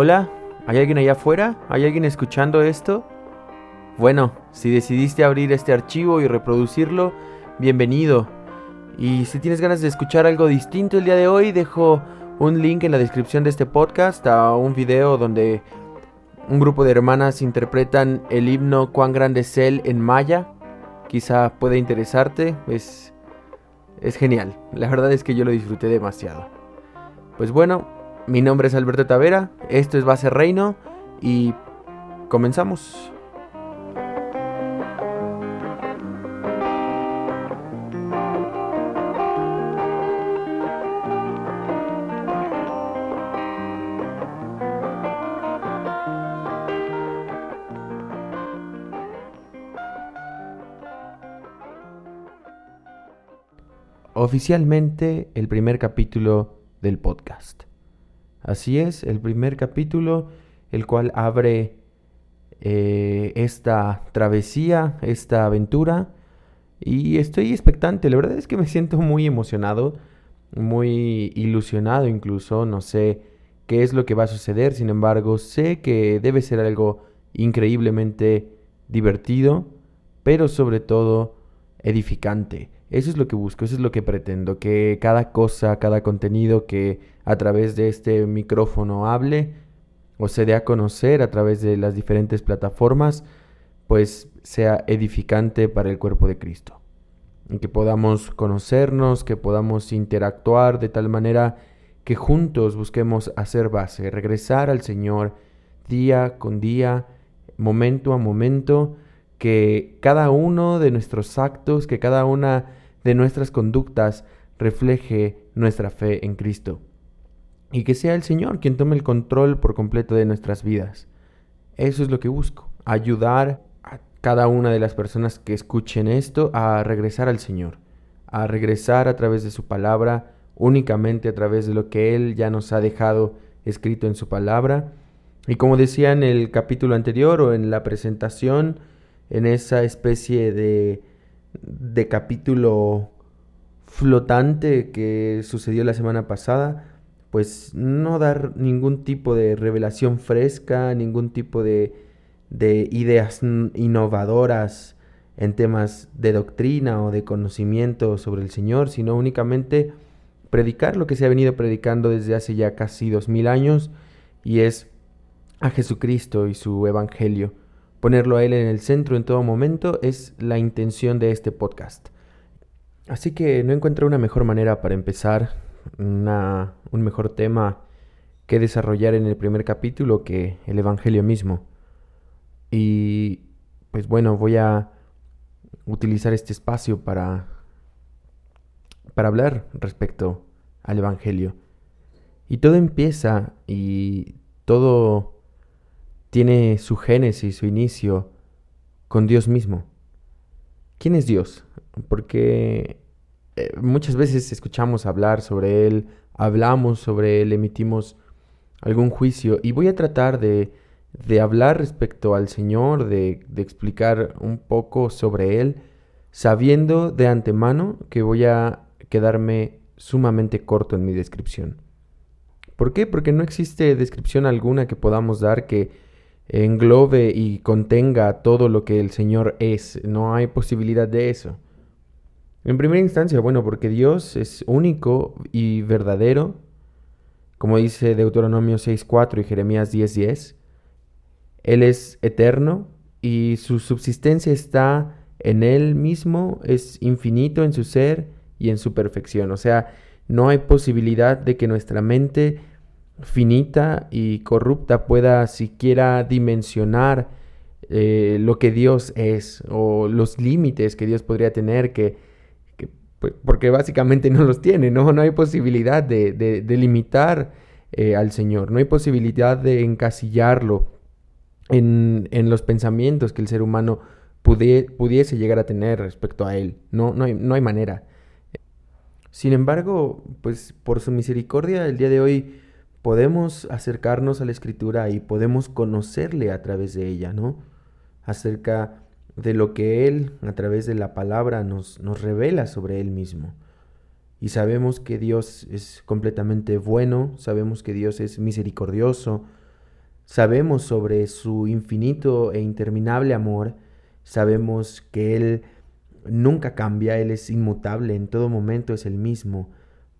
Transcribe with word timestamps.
Hola, 0.00 0.30
¿hay 0.68 0.78
alguien 0.78 0.98
allá 0.98 1.10
afuera? 1.10 1.56
¿Hay 1.68 1.84
alguien 1.84 2.04
escuchando 2.04 2.62
esto? 2.62 3.04
Bueno, 3.96 4.30
si 4.52 4.70
decidiste 4.70 5.24
abrir 5.24 5.50
este 5.50 5.72
archivo 5.72 6.20
y 6.20 6.28
reproducirlo, 6.28 7.12
bienvenido. 7.58 8.28
Y 8.96 9.24
si 9.24 9.40
tienes 9.40 9.60
ganas 9.60 9.80
de 9.80 9.88
escuchar 9.88 10.24
algo 10.24 10.46
distinto 10.46 10.98
el 10.98 11.04
día 11.04 11.16
de 11.16 11.26
hoy, 11.26 11.50
dejo 11.50 12.00
un 12.38 12.62
link 12.62 12.84
en 12.84 12.92
la 12.92 12.98
descripción 12.98 13.42
de 13.42 13.50
este 13.50 13.66
podcast 13.66 14.24
a 14.28 14.54
un 14.54 14.72
video 14.72 15.18
donde 15.18 15.62
un 16.48 16.60
grupo 16.60 16.84
de 16.84 16.92
hermanas 16.92 17.42
interpretan 17.42 18.22
el 18.30 18.48
himno 18.48 18.92
Cuán 18.92 19.12
grande 19.12 19.40
es 19.40 19.58
Él 19.58 19.82
en 19.84 20.00
maya. 20.00 20.46
Quizá 21.08 21.54
pueda 21.58 21.76
interesarte, 21.76 22.54
es, 22.68 23.12
es 24.00 24.14
genial. 24.14 24.56
La 24.72 24.88
verdad 24.88 25.10
es 25.10 25.24
que 25.24 25.34
yo 25.34 25.44
lo 25.44 25.50
disfruté 25.50 25.88
demasiado. 25.88 26.46
Pues 27.36 27.50
bueno, 27.50 27.97
mi 28.28 28.42
nombre 28.42 28.68
es 28.68 28.74
Alberto 28.74 29.06
Tavera, 29.06 29.50
esto 29.70 29.96
es 29.96 30.04
Base 30.04 30.28
Reino 30.28 30.76
y 31.20 31.54
comenzamos. 32.28 33.10
Oficialmente 54.12 55.30
el 55.34 55.48
primer 55.48 55.78
capítulo 55.78 56.58
del 56.82 56.98
podcast. 56.98 57.67
Así 58.48 58.78
es, 58.78 59.04
el 59.04 59.20
primer 59.20 59.58
capítulo, 59.58 60.28
el 60.72 60.86
cual 60.86 61.12
abre 61.14 61.76
eh, 62.62 63.32
esta 63.36 64.06
travesía, 64.12 64.96
esta 65.02 65.44
aventura. 65.44 66.14
Y 66.80 67.18
estoy 67.18 67.52
expectante, 67.52 68.08
la 68.08 68.16
verdad 68.16 68.38
es 68.38 68.48
que 68.48 68.56
me 68.56 68.66
siento 68.74 68.96
muy 68.96 69.26
emocionado, 69.26 69.96
muy 70.56 71.30
ilusionado 71.34 72.08
incluso, 72.08 72.64
no 72.64 72.80
sé 72.80 73.20
qué 73.66 73.82
es 73.82 73.92
lo 73.92 74.06
que 74.06 74.14
va 74.14 74.24
a 74.24 74.28
suceder, 74.28 74.72
sin 74.72 74.88
embargo 74.88 75.36
sé 75.36 75.82
que 75.82 76.18
debe 76.18 76.40
ser 76.40 76.58
algo 76.58 77.02
increíblemente 77.34 78.48
divertido, 78.88 79.66
pero 80.22 80.48
sobre 80.48 80.80
todo 80.80 81.36
edificante. 81.82 82.70
Eso 82.88 83.10
es 83.10 83.18
lo 83.18 83.28
que 83.28 83.36
busco, 83.36 83.66
eso 83.66 83.74
es 83.74 83.80
lo 83.82 83.92
que 83.92 84.02
pretendo, 84.02 84.58
que 84.58 84.98
cada 85.02 85.32
cosa, 85.32 85.78
cada 85.78 86.02
contenido 86.02 86.64
que 86.64 87.17
a 87.28 87.36
través 87.36 87.76
de 87.76 87.88
este 87.88 88.24
micrófono 88.24 89.06
hable 89.06 89.52
o 90.16 90.28
se 90.28 90.46
dé 90.46 90.54
a 90.54 90.64
conocer 90.64 91.20
a 91.20 91.30
través 91.30 91.60
de 91.60 91.76
las 91.76 91.94
diferentes 91.94 92.40
plataformas, 92.40 93.22
pues 93.86 94.30
sea 94.42 94.82
edificante 94.86 95.68
para 95.68 95.90
el 95.90 95.98
cuerpo 95.98 96.26
de 96.26 96.38
Cristo. 96.38 96.80
Que 97.60 97.68
podamos 97.68 98.30
conocernos, 98.30 99.24
que 99.24 99.36
podamos 99.36 99.92
interactuar 99.92 100.80
de 100.80 100.88
tal 100.88 101.10
manera 101.10 101.58
que 102.04 102.14
juntos 102.14 102.76
busquemos 102.76 103.30
hacer 103.36 103.68
base, 103.68 104.10
regresar 104.10 104.70
al 104.70 104.80
Señor 104.80 105.34
día 105.86 106.38
con 106.38 106.60
día, 106.60 107.08
momento 107.58 108.14
a 108.14 108.16
momento, 108.16 108.96
que 109.36 109.98
cada 110.00 110.30
uno 110.30 110.78
de 110.78 110.90
nuestros 110.90 111.36
actos, 111.38 111.86
que 111.86 111.98
cada 111.98 112.24
una 112.24 112.72
de 113.04 113.14
nuestras 113.14 113.50
conductas 113.50 114.24
refleje 114.58 115.36
nuestra 115.54 115.90
fe 115.90 116.24
en 116.24 116.34
Cristo. 116.34 116.80
Y 117.70 117.84
que 117.84 117.94
sea 117.94 118.14
el 118.14 118.22
Señor 118.22 118.60
quien 118.60 118.76
tome 118.76 118.96
el 118.96 119.02
control 119.02 119.58
por 119.58 119.74
completo 119.74 120.14
de 120.14 120.24
nuestras 120.24 120.62
vidas. 120.62 121.06
Eso 121.76 122.02
es 122.02 122.10
lo 122.10 122.18
que 122.18 122.28
busco, 122.28 122.68
ayudar 122.84 123.62
a 123.82 124.00
cada 124.20 124.48
una 124.48 124.70
de 124.70 124.80
las 124.80 124.94
personas 124.94 125.38
que 125.38 125.54
escuchen 125.54 126.08
esto 126.08 126.50
a 126.54 126.82
regresar 126.82 127.28
al 127.28 127.38
Señor, 127.38 127.78
a 128.26 128.46
regresar 128.46 129.06
a 129.06 129.16
través 129.16 129.44
de 129.44 129.50
su 129.50 129.66
palabra, 129.66 130.32
únicamente 130.56 131.28
a 131.28 131.34
través 131.34 131.66
de 131.66 131.74
lo 131.74 131.88
que 131.88 132.16
Él 132.16 132.34
ya 132.34 132.50
nos 132.50 132.72
ha 132.72 132.80
dejado 132.80 133.34
escrito 133.64 134.06
en 134.06 134.14
su 134.14 134.28
palabra. 134.28 134.92
Y 135.46 135.56
como 135.56 135.76
decía 135.76 136.12
en 136.12 136.22
el 136.22 136.50
capítulo 136.50 136.94
anterior 136.94 137.40
o 137.40 137.54
en 137.54 137.70
la 137.70 137.82
presentación, 137.82 138.80
en 139.30 139.46
esa 139.46 139.84
especie 139.84 140.52
de 140.52 141.02
de 141.62 142.08
capítulo 142.08 143.10
flotante 143.86 144.90
que 144.90 145.42
sucedió 145.44 145.84
la 145.84 145.94
semana 145.94 146.28
pasada, 146.28 146.87
pues 147.30 147.74
no 147.74 148.18
dar 148.18 148.56
ningún 148.56 149.04
tipo 149.04 149.34
de 149.34 149.56
revelación 149.56 150.18
fresca, 150.18 150.94
ningún 150.94 151.30
tipo 151.30 151.62
de, 151.62 151.92
de 152.50 152.88
ideas 152.90 153.42
innovadoras 153.42 154.96
en 155.36 155.54
temas 155.54 156.08
de 156.14 156.32
doctrina 156.32 157.02
o 157.02 157.10
de 157.10 157.24
conocimiento 157.24 158.18
sobre 158.18 158.42
el 158.42 158.50
Señor, 158.50 158.88
sino 158.88 159.14
únicamente 159.14 159.92
predicar 160.50 160.96
lo 160.96 161.06
que 161.06 161.16
se 161.16 161.26
ha 161.26 161.28
venido 161.28 161.54
predicando 161.54 162.08
desde 162.10 162.34
hace 162.34 162.54
ya 162.54 162.74
casi 162.74 163.10
dos 163.10 163.28
mil 163.28 163.46
años 163.46 163.90
y 164.42 164.60
es 164.60 164.88
a 165.60 165.70
Jesucristo 165.70 166.46
y 166.48 166.54
su 166.54 166.86
Evangelio. 166.86 167.52
Ponerlo 168.00 168.36
a 168.36 168.44
Él 168.44 168.52
en 168.52 168.66
el 168.66 168.80
centro 168.80 169.16
en 169.16 169.24
todo 169.24 169.42
momento 169.42 169.98
es 170.02 170.34
la 170.38 170.58
intención 170.58 171.18
de 171.18 171.32
este 171.32 171.52
podcast. 171.52 172.08
Así 173.08 173.32
que 173.32 173.64
no 173.64 173.72
encuentro 173.72 174.06
una 174.06 174.18
mejor 174.18 174.44
manera 174.44 174.80
para 174.80 174.94
empezar, 174.94 175.50
un 175.98 177.02
mejor 177.02 177.34
tema 177.34 177.80
que 178.46 178.58
desarrollar 178.58 179.14
en 179.14 179.26
el 179.26 179.36
primer 179.36 179.64
capítulo 179.64 180.24
que 180.24 180.58
el 180.66 180.78
Evangelio 180.78 181.22
mismo. 181.22 181.66
Y 182.70 183.42
pues 183.90 184.08
bueno, 184.08 184.36
voy 184.36 184.56
a 184.56 184.90
utilizar 185.86 186.32
este 186.32 186.52
espacio 186.52 187.00
para, 187.00 187.48
para 189.14 189.28
hablar 189.28 189.68
respecto 189.74 190.46
al 190.82 190.98
Evangelio. 190.98 191.56
Y 192.48 192.58
todo 192.58 192.74
empieza 192.74 193.52
y 193.66 194.36
todo 194.64 195.42
tiene 196.30 196.78
su 196.78 196.96
génesis, 196.96 197.56
su 197.56 197.66
inicio 197.66 198.30
con 199.08 199.26
Dios 199.26 199.48
mismo. 199.48 199.84
¿Quién 200.98 201.14
es 201.14 201.26
Dios? 201.26 201.64
Porque 202.08 203.00
eh, 203.58 203.70
muchas 203.80 204.14
veces 204.14 204.52
escuchamos 204.52 205.04
hablar 205.04 205.42
sobre 205.42 205.86
Él, 205.86 206.06
hablamos 206.34 207.00
sobre 207.00 207.42
Él, 207.42 207.52
emitimos 207.52 208.16
algún 208.80 209.10
juicio 209.10 209.58
y 209.64 209.72
voy 209.72 209.88
a 209.88 209.96
tratar 209.96 210.38
de, 210.38 210.72
de 211.26 211.40
hablar 211.40 211.78
respecto 211.78 212.36
al 212.36 212.46
Señor, 212.46 213.08
de, 213.08 213.40
de 213.48 213.62
explicar 213.62 214.34
un 214.38 214.58
poco 214.58 215.10
sobre 215.10 215.60
Él, 215.60 215.76
sabiendo 216.30 217.10
de 217.10 217.26
antemano 217.26 217.98
que 218.10 218.22
voy 218.22 218.44
a 218.44 218.84
quedarme 219.08 219.80
sumamente 219.96 220.64
corto 220.64 220.94
en 220.94 221.04
mi 221.04 221.12
descripción. 221.12 221.82
¿Por 222.76 222.92
qué? 222.92 223.08
Porque 223.08 223.32
no 223.32 223.42
existe 223.42 223.96
descripción 223.96 224.46
alguna 224.46 224.86
que 224.86 224.94
podamos 224.94 225.40
dar 225.40 225.66
que 225.66 225.90
englobe 226.46 227.32
y 227.34 227.58
contenga 227.58 228.42
todo 228.42 228.68
lo 228.68 228.84
que 228.84 229.00
el 229.00 229.10
Señor 229.10 229.56
es. 229.58 230.00
No 230.04 230.36
hay 230.36 230.46
posibilidad 230.46 231.08
de 231.08 231.30
eso. 231.30 231.56
En 232.68 232.76
primera 232.76 233.00
instancia, 233.00 233.40
bueno, 233.40 233.64
porque 233.64 233.88
Dios 233.88 234.36
es 234.36 234.62
único 234.66 235.42
y 235.52 235.80
verdadero, 235.80 236.56
como 237.56 237.78
dice 237.78 238.14
Deuteronomio 238.14 238.76
6.4 238.76 239.40
y 239.40 239.44
Jeremías 239.44 239.94
10.10. 239.94 240.54
Él 241.62 241.82
es 241.82 242.18
eterno 242.20 242.88
y 243.22 243.54
su 243.56 243.78
subsistencia 243.78 244.52
está 244.52 245.16
en 245.38 245.62
Él 245.62 245.94
mismo, 245.94 246.60
es 246.62 247.00
infinito 247.00 247.64
en 247.64 247.72
su 247.72 247.84
ser 247.84 248.28
y 248.58 248.68
en 248.68 248.76
su 248.76 248.92
perfección. 248.92 249.50
O 249.50 249.56
sea, 249.56 249.94
no 250.26 250.50
hay 250.50 250.58
posibilidad 250.58 251.38
de 251.38 251.56
que 251.56 251.68
nuestra 251.68 252.02
mente 252.02 252.60
finita 253.22 254.08
y 254.10 254.40
corrupta 254.40 255.06
pueda 255.06 255.46
siquiera 255.46 256.22
dimensionar 256.22 257.30
eh, 257.88 258.36
lo 258.38 258.58
que 258.58 258.70
Dios 258.72 259.14
es 259.16 259.64
o 259.70 260.06
los 260.06 260.38
límites 260.38 260.96
que 260.96 261.06
Dios 261.06 261.22
podría 261.22 261.54
tener 261.54 261.94
que, 261.94 262.27
pues, 263.18 263.34
porque 263.44 263.70
básicamente 263.70 264.30
no 264.30 264.44
los 264.44 264.60
tiene, 264.60 264.90
¿no? 264.90 265.12
No 265.12 265.22
hay 265.22 265.30
posibilidad 265.30 266.02
de, 266.02 266.32
de, 266.32 266.76
limitar 266.76 267.52
eh, 267.92 268.16
al 268.16 268.32
Señor, 268.32 268.70
no 268.70 268.78
hay 268.78 268.84
posibilidad 268.84 269.56
de 269.56 269.82
encasillarlo 269.82 270.98
en, 271.68 272.28
en 272.30 272.50
los 272.50 272.62
pensamientos 272.62 273.32
que 273.32 273.42
el 273.42 273.48
ser 273.48 273.62
humano 273.62 274.00
pudiese 274.42 275.36
llegar 275.36 275.58
a 275.58 275.66
tener 275.66 275.98
respecto 275.98 276.46
a 276.46 276.56
Él, 276.56 276.78
no, 276.90 277.12
no, 277.12 277.24
hay, 277.24 277.34
no 277.34 277.54
hay 277.54 277.60
manera. 277.60 278.04
Sin 279.30 279.52
embargo, 279.52 280.24
pues 280.40 280.72
por 280.72 281.00
su 281.00 281.10
misericordia, 281.10 281.86
el 281.86 281.98
día 281.98 282.08
de 282.08 282.20
hoy 282.20 282.60
podemos 283.02 283.66
acercarnos 283.70 284.40
a 284.40 284.44
la 284.44 284.52
escritura 284.52 285.10
y 285.10 285.20
podemos 285.20 285.68
conocerle 285.68 286.50
a 286.50 286.62
través 286.62 286.94
de 286.94 287.06
ella, 287.06 287.32
¿no? 287.32 287.58
Acerca 288.24 289.02
de 289.40 289.54
lo 289.54 289.72
que 289.72 290.06
Él, 290.06 290.32
a 290.42 290.54
través 290.54 290.86
de 290.86 290.94
la 290.94 291.14
palabra, 291.14 291.64
nos, 291.64 292.00
nos 292.00 292.20
revela 292.20 292.66
sobre 292.66 293.00
Él 293.00 293.10
mismo. 293.10 293.54
Y 294.40 294.50
sabemos 294.50 295.00
que 295.00 295.18
Dios 295.18 295.66
es 295.70 296.02
completamente 296.04 296.78
bueno, 296.78 297.34
sabemos 297.38 297.82
que 297.82 297.92
Dios 297.92 298.20
es 298.20 298.38
misericordioso, 298.38 299.44
sabemos 300.24 300.82
sobre 300.82 301.26
su 301.26 301.66
infinito 301.66 302.52
e 302.52 302.60
interminable 302.60 303.34
amor, 303.34 303.74
sabemos 304.22 305.00
que 305.10 305.36
Él 305.36 305.62
nunca 306.26 306.74
cambia, 306.74 307.18
Él 307.18 307.30
es 307.30 307.50
inmutable, 307.50 308.14
en 308.14 308.28
todo 308.28 308.48
momento 308.48 308.92
es 308.92 309.06
el 309.06 309.18
mismo. 309.18 309.70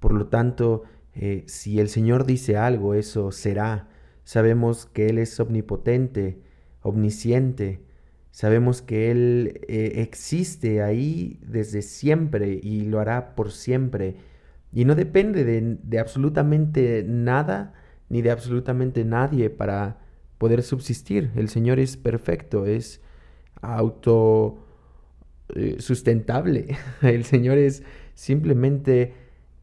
Por 0.00 0.14
lo 0.14 0.26
tanto, 0.26 0.84
eh, 1.14 1.44
si 1.46 1.80
el 1.80 1.88
Señor 1.88 2.24
dice 2.24 2.56
algo, 2.56 2.94
eso 2.94 3.32
será. 3.32 3.88
Sabemos 4.24 4.86
que 4.86 5.08
Él 5.08 5.18
es 5.18 5.38
omnipotente, 5.38 6.40
omnisciente. 6.82 7.87
Sabemos 8.38 8.82
que 8.82 9.10
Él 9.10 9.62
eh, 9.66 9.94
existe 9.96 10.80
ahí 10.80 11.40
desde 11.42 11.82
siempre 11.82 12.60
y 12.62 12.82
lo 12.82 13.00
hará 13.00 13.34
por 13.34 13.50
siempre. 13.50 14.14
Y 14.72 14.84
no 14.84 14.94
depende 14.94 15.42
de, 15.42 15.98
absolutamente 15.98 17.04
nada 17.04 17.74
ni 18.08 18.22
de 18.22 18.30
absolutamente 18.30 19.04
nadie 19.04 19.50
para 19.50 19.98
poder 20.38 20.62
subsistir. 20.62 21.32
El 21.34 21.48
Señor 21.48 21.80
es 21.80 21.96
perfecto, 21.96 22.64
es 22.64 23.00
auto 23.60 24.64
eh, 25.56 25.78
sustentable. 25.80 26.76
El 27.02 27.24
Señor 27.24 27.58
es 27.58 27.82
simplemente, 28.14 29.14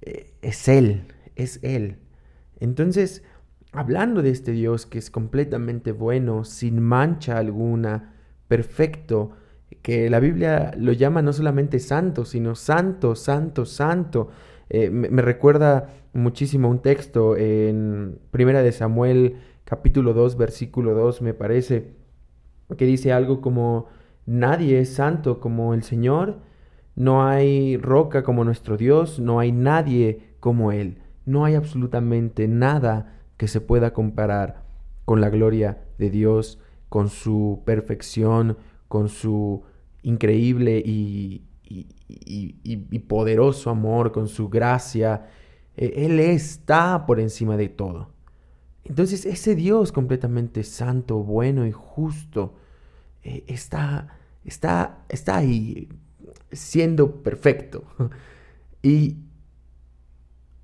eh, 0.01 0.33
es 0.41 0.67
Él, 0.67 1.03
es 1.37 1.61
Él. 1.63 1.99
Entonces, 2.59 3.23
hablando 3.71 4.21
de 4.21 4.31
este 4.31 4.51
Dios 4.51 4.85
que 4.85 4.97
es 4.97 5.09
completamente 5.09 5.93
bueno, 5.93 6.43
sin 6.43 6.81
mancha 6.81 7.37
alguna, 7.37 8.11
perfecto, 8.47 9.31
que 9.81 10.09
la 10.09 10.19
Biblia 10.19 10.73
lo 10.77 10.93
llama 10.93 11.21
no 11.21 11.33
solamente 11.33 11.79
santo, 11.79 12.25
sino 12.25 12.55
santo, 12.55 13.15
santo, 13.15 13.65
santo. 13.65 14.29
Eh, 14.69 14.89
me, 14.89 15.21
recuerda 15.21 15.89
muchísimo 16.13 16.69
un 16.69 16.79
texto 16.79 17.37
en 17.37 18.19
Primera 18.31 18.63
de 18.63 18.71
Samuel 18.71 19.37
capítulo 19.63 20.13
2 20.13 20.37
versículo 20.37 20.93
2 20.95 21.21
me 21.21 21.33
parece 21.35 21.93
que 22.77 22.85
dice 22.85 23.13
algo 23.13 23.41
como 23.41 23.87
Nadie 24.25 24.79
es 24.79 24.95
santo 24.95 25.39
como 25.39 25.75
el 25.75 25.83
Señor, 25.83 26.39
no 26.95 27.27
hay 27.27 27.77
roca 27.77 28.23
como 28.23 28.43
nuestro 28.43 28.75
Dios, 28.75 29.19
no 29.19 29.39
hay 29.39 29.51
nadie 29.51 30.33
como 30.39 30.71
Él, 30.71 30.97
no 31.25 31.45
hay 31.45 31.53
absolutamente 31.53 32.47
nada 32.47 33.19
que 33.37 33.47
se 33.47 33.61
pueda 33.61 33.93
comparar 33.93 34.63
con 35.05 35.21
la 35.21 35.29
gloria 35.29 35.77
de 35.99 36.09
Dios, 36.09 36.59
con 36.89 37.09
su 37.09 37.61
perfección, 37.65 38.57
con 38.87 39.09
su 39.09 39.63
increíble 40.03 40.81
y, 40.85 41.43
y, 41.67 42.99
poderoso 42.99 43.69
amor, 43.69 44.11
con 44.11 44.27
su 44.27 44.49
gracia. 44.49 45.27
E, 45.75 46.05
Él 46.05 46.19
está 46.19 47.05
por 47.05 47.19
encima 47.19 47.57
de 47.57 47.69
todo. 47.69 48.09
Entonces 48.83 49.25
ese 49.25 49.55
Dios 49.55 49.91
completamente 49.91 50.63
santo, 50.63 51.17
bueno 51.17 51.65
y 51.65 51.71
justo, 51.71 52.53
eh, 53.23 53.43
está, 53.47 54.19
está, 54.43 54.99
está 55.09 55.37
ahí 55.37 55.89
siendo 56.51 57.23
perfecto. 57.23 57.83
Y 58.83 59.17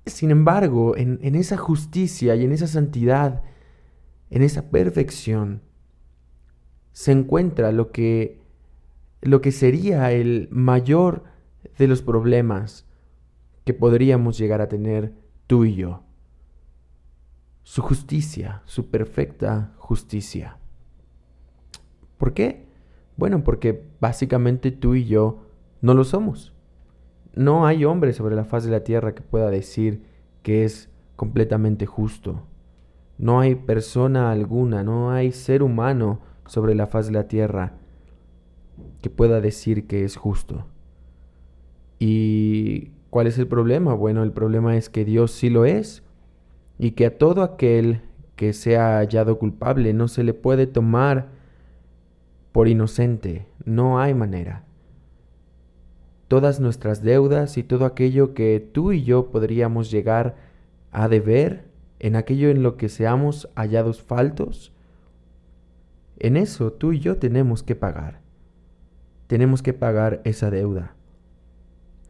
sin 0.06 0.30
embargo, 0.30 0.96
en, 0.96 1.18
en, 1.22 1.34
esa 1.34 1.56
justicia 1.56 2.36
y 2.36 2.44
en 2.44 2.52
esa 2.52 2.68
santidad, 2.68 3.42
en 4.30 4.42
esa 4.42 4.70
perfección, 4.70 5.60
se 6.92 7.12
encuentra 7.12 7.72
lo 7.72 7.90
que, 7.90 8.38
lo 9.20 9.40
que 9.40 9.52
sería 9.52 10.12
el 10.12 10.48
mayor 10.50 11.24
de 11.78 11.88
los 11.88 12.02
problemas 12.02 12.86
que 13.64 13.74
podríamos 13.74 14.38
llegar 14.38 14.60
a 14.60 14.68
tener 14.68 15.14
tú 15.46 15.64
y 15.64 15.74
yo. 15.74 16.02
Su 17.62 17.82
justicia, 17.82 18.62
su 18.64 18.90
perfecta 18.90 19.72
justicia. 19.76 20.58
¿Por 22.18 22.34
qué? 22.34 22.66
Bueno, 23.16 23.44
porque 23.44 23.84
básicamente 24.00 24.70
tú 24.70 24.94
y 24.94 25.06
yo 25.06 25.46
no 25.80 25.94
lo 25.94 26.04
somos. 26.04 26.52
No 27.34 27.66
hay 27.66 27.84
hombre 27.84 28.12
sobre 28.12 28.36
la 28.36 28.44
faz 28.44 28.64
de 28.64 28.70
la 28.70 28.84
tierra 28.84 29.14
que 29.14 29.22
pueda 29.22 29.50
decir 29.50 30.02
que 30.42 30.64
es 30.64 30.90
completamente 31.16 31.86
justo. 31.86 32.42
No 33.16 33.40
hay 33.40 33.54
persona 33.54 34.32
alguna, 34.32 34.82
no 34.82 35.12
hay 35.12 35.32
ser 35.32 35.62
humano 35.62 36.20
sobre 36.46 36.74
la 36.74 36.86
faz 36.86 37.06
de 37.06 37.12
la 37.12 37.28
tierra 37.28 37.74
que 39.00 39.10
pueda 39.10 39.40
decir 39.40 39.86
que 39.86 40.04
es 40.04 40.16
justo. 40.16 40.66
¿Y 41.98 42.90
cuál 43.10 43.26
es 43.26 43.38
el 43.38 43.46
problema? 43.46 43.94
Bueno, 43.94 44.22
el 44.22 44.32
problema 44.32 44.76
es 44.76 44.88
que 44.88 45.04
Dios 45.04 45.30
sí 45.32 45.50
lo 45.50 45.64
es 45.64 46.02
y 46.78 46.92
que 46.92 47.06
a 47.06 47.18
todo 47.18 47.42
aquel 47.42 48.02
que 48.36 48.52
sea 48.52 48.98
hallado 48.98 49.38
culpable 49.38 49.92
no 49.92 50.08
se 50.08 50.24
le 50.24 50.34
puede 50.34 50.66
tomar 50.66 51.28
por 52.52 52.68
inocente, 52.68 53.46
no 53.64 54.00
hay 54.00 54.14
manera. 54.14 54.64
Todas 56.28 56.60
nuestras 56.60 57.02
deudas 57.02 57.56
y 57.58 57.62
todo 57.62 57.84
aquello 57.84 58.34
que 58.34 58.58
tú 58.60 58.92
y 58.92 59.04
yo 59.04 59.30
podríamos 59.30 59.90
llegar 59.90 60.36
a 60.90 61.08
deber, 61.08 61.64
en 61.98 62.16
aquello 62.16 62.50
en 62.50 62.62
lo 62.62 62.76
que 62.76 62.88
seamos 62.88 63.48
hallados 63.54 64.02
faltos, 64.02 64.72
en 66.22 66.36
eso 66.36 66.72
tú 66.72 66.92
y 66.92 67.00
yo 67.00 67.16
tenemos 67.16 67.62
que 67.62 67.74
pagar. 67.74 68.20
Tenemos 69.26 69.62
que 69.62 69.72
pagar 69.72 70.20
esa 70.24 70.50
deuda. 70.50 70.94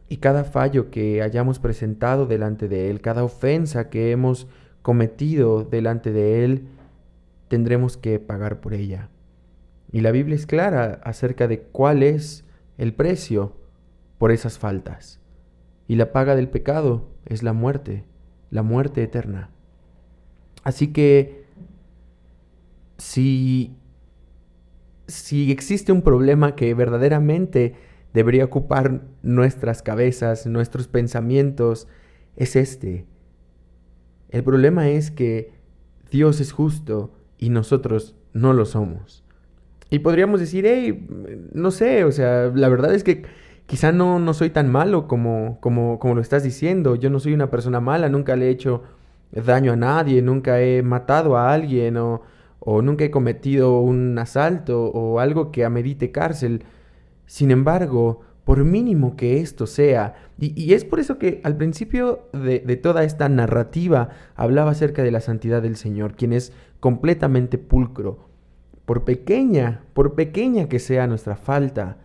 Y 0.07 0.17
cada 0.17 0.43
fallo 0.43 0.91
que 0.91 1.21
hayamos 1.23 1.57
presentado 1.59 2.27
delante 2.27 2.67
de 2.67 2.89
Él, 2.89 3.01
cada 3.01 3.23
ofensa 3.23 3.89
que 3.89 4.11
hemos 4.11 4.47
cometido 4.83 5.63
delante 5.63 6.11
de 6.11 6.45
Él, 6.45 6.67
tendremos 7.47 7.97
que 7.97 8.19
pagar 8.19 8.61
por 8.61 8.73
ella. 8.73 9.09
Y 9.91 10.01
la 10.01 10.11
Biblia 10.11 10.35
es 10.35 10.45
clara 10.45 10.99
acerca 11.03 11.47
de 11.47 11.61
cuál 11.61 12.03
es 12.03 12.45
el 12.77 12.93
precio 12.93 13.55
por 14.17 14.31
esas 14.31 14.59
faltas. 14.59 15.19
Y 15.87 15.95
la 15.95 16.11
paga 16.11 16.35
del 16.35 16.49
pecado 16.49 17.09
es 17.25 17.43
la 17.43 17.53
muerte, 17.53 18.05
la 18.51 18.63
muerte 18.63 19.03
eterna. 19.03 19.49
Así 20.63 20.93
que 20.93 21.45
si, 22.97 23.75
si 25.07 25.51
existe 25.51 25.91
un 25.91 26.01
problema 26.01 26.55
que 26.55 26.73
verdaderamente 26.73 27.75
debería 28.13 28.45
ocupar 28.45 29.01
nuestras 29.21 29.81
cabezas, 29.81 30.45
nuestros 30.45 30.87
pensamientos, 30.87 31.87
es 32.35 32.55
este. 32.55 33.05
El 34.29 34.43
problema 34.43 34.89
es 34.89 35.11
que 35.11 35.51
Dios 36.11 36.39
es 36.39 36.51
justo 36.51 37.13
y 37.37 37.49
nosotros 37.49 38.15
no 38.33 38.53
lo 38.53 38.65
somos. 38.65 39.23
Y 39.89 39.99
podríamos 39.99 40.39
decir, 40.39 40.65
hey, 40.65 41.07
no 41.53 41.71
sé, 41.71 42.03
o 42.03 42.11
sea, 42.11 42.51
la 42.53 42.69
verdad 42.69 42.93
es 42.93 43.03
que 43.03 43.23
quizá 43.67 43.91
no, 43.91 44.19
no 44.19 44.33
soy 44.33 44.49
tan 44.49 44.71
malo 44.71 45.07
como, 45.07 45.59
como, 45.59 45.99
como 45.99 46.15
lo 46.15 46.21
estás 46.21 46.43
diciendo. 46.43 46.95
Yo 46.95 47.09
no 47.09 47.19
soy 47.19 47.33
una 47.33 47.51
persona 47.51 47.79
mala, 47.79 48.09
nunca 48.09 48.35
le 48.35 48.47
he 48.47 48.49
hecho 48.49 48.83
daño 49.31 49.73
a 49.73 49.75
nadie, 49.75 50.21
nunca 50.21 50.61
he 50.61 50.81
matado 50.81 51.37
a 51.37 51.53
alguien 51.53 51.97
o, 51.97 52.21
o 52.65 52.81
nunca 52.81 53.03
he 53.03 53.11
cometido 53.11 53.79
un 53.81 54.17
asalto 54.17 54.85
o 54.85 55.19
algo 55.19 55.51
que 55.51 55.65
amerite 55.65 56.11
cárcel. 56.11 56.63
Sin 57.25 57.51
embargo, 57.51 58.21
por 58.45 58.63
mínimo 58.63 59.17
que 59.17 59.41
esto 59.41 59.67
sea, 59.67 60.15
y, 60.39 60.73
es 60.73 60.85
por 60.85 60.99
eso 60.99 61.17
que 61.17 61.41
al 61.43 61.57
principio 61.57 62.29
de, 62.31 62.59
de, 62.59 62.77
toda 62.77 63.03
esta 63.03 63.27
narrativa 63.27 64.09
hablaba 64.35 64.71
acerca 64.71 65.03
de 65.03 65.11
la 65.11 65.19
santidad 65.19 65.61
del 65.61 65.75
Señor, 65.75 66.15
quien 66.15 66.31
es 66.31 66.53
completamente 66.79 67.57
pulcro, 67.57 68.29
por 68.85 69.03
pequeña, 69.03 69.83
por 69.93 70.15
pequeña 70.15 70.69
que 70.69 70.79
sea 70.79 71.07
nuestra 71.07 71.35
falta, 71.35 71.97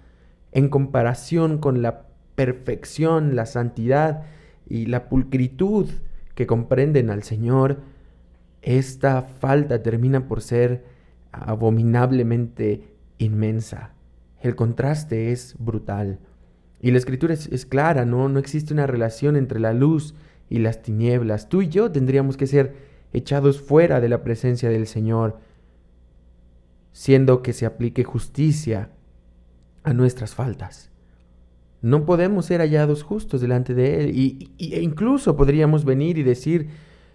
en 0.51 0.69
comparación 0.69 1.59
con 1.59 1.83
la 1.83 2.07
perfección, 2.35 3.37
la 3.37 3.47
santidad 3.47 4.23
y 4.69 4.87
la 4.87 5.09
pulcritud 5.09 5.89
que 6.35 6.47
comprenden 6.47 7.11
al 7.11 7.23
Señor, 7.23 7.79
esta 8.77 9.23
falta 9.23 9.83
termina 9.83 10.29
por 10.29 10.43
ser 10.43 10.85
abominablemente 11.33 12.83
inmensa. 13.17 13.95
El 14.43 14.57
contraste 14.57 15.33
es 15.33 15.55
brutal. 15.59 16.19
Y 16.81 16.91
la 16.91 16.99
escritura 16.99 17.33
es, 17.33 17.65
clara, 17.65 18.05
¿no? 18.05 18.29
No 18.29 18.39
existe 18.39 18.75
una 18.75 18.87
relación 18.87 19.37
entre 19.37 19.59
la 19.59 19.73
luz 19.73 20.15
y 20.51 20.59
las 20.59 20.83
tinieblas. 20.83 21.49
Tú 21.49 21.63
y 21.63 21.69
yo 21.69 21.91
tendríamos 21.91 22.37
que 22.37 22.47
ser 22.47 22.75
echados 23.15 23.59
fuera 23.61 24.01
de 24.01 24.11
la 24.11 24.23
presencia 24.23 24.69
del 24.69 24.87
Señor 24.87 25.39
siendo 26.93 27.43
que 27.43 27.55
se 27.55 27.65
aplique 27.65 28.05
justicia 28.05 28.91
a 29.83 29.95
nuestras 29.95 30.35
faltas. 30.35 30.91
No 31.81 32.05
podemos 32.05 32.47
ser 32.47 32.61
hallados 32.61 33.03
justos 33.03 33.41
delante 33.41 33.73
de 33.73 34.01
Él 34.01 34.11
y, 34.15 34.53
e 34.59 34.83
incluso 34.83 35.37
podríamos 35.37 35.85
venir 35.87 36.19
y 36.19 36.23
decir, 36.23 36.69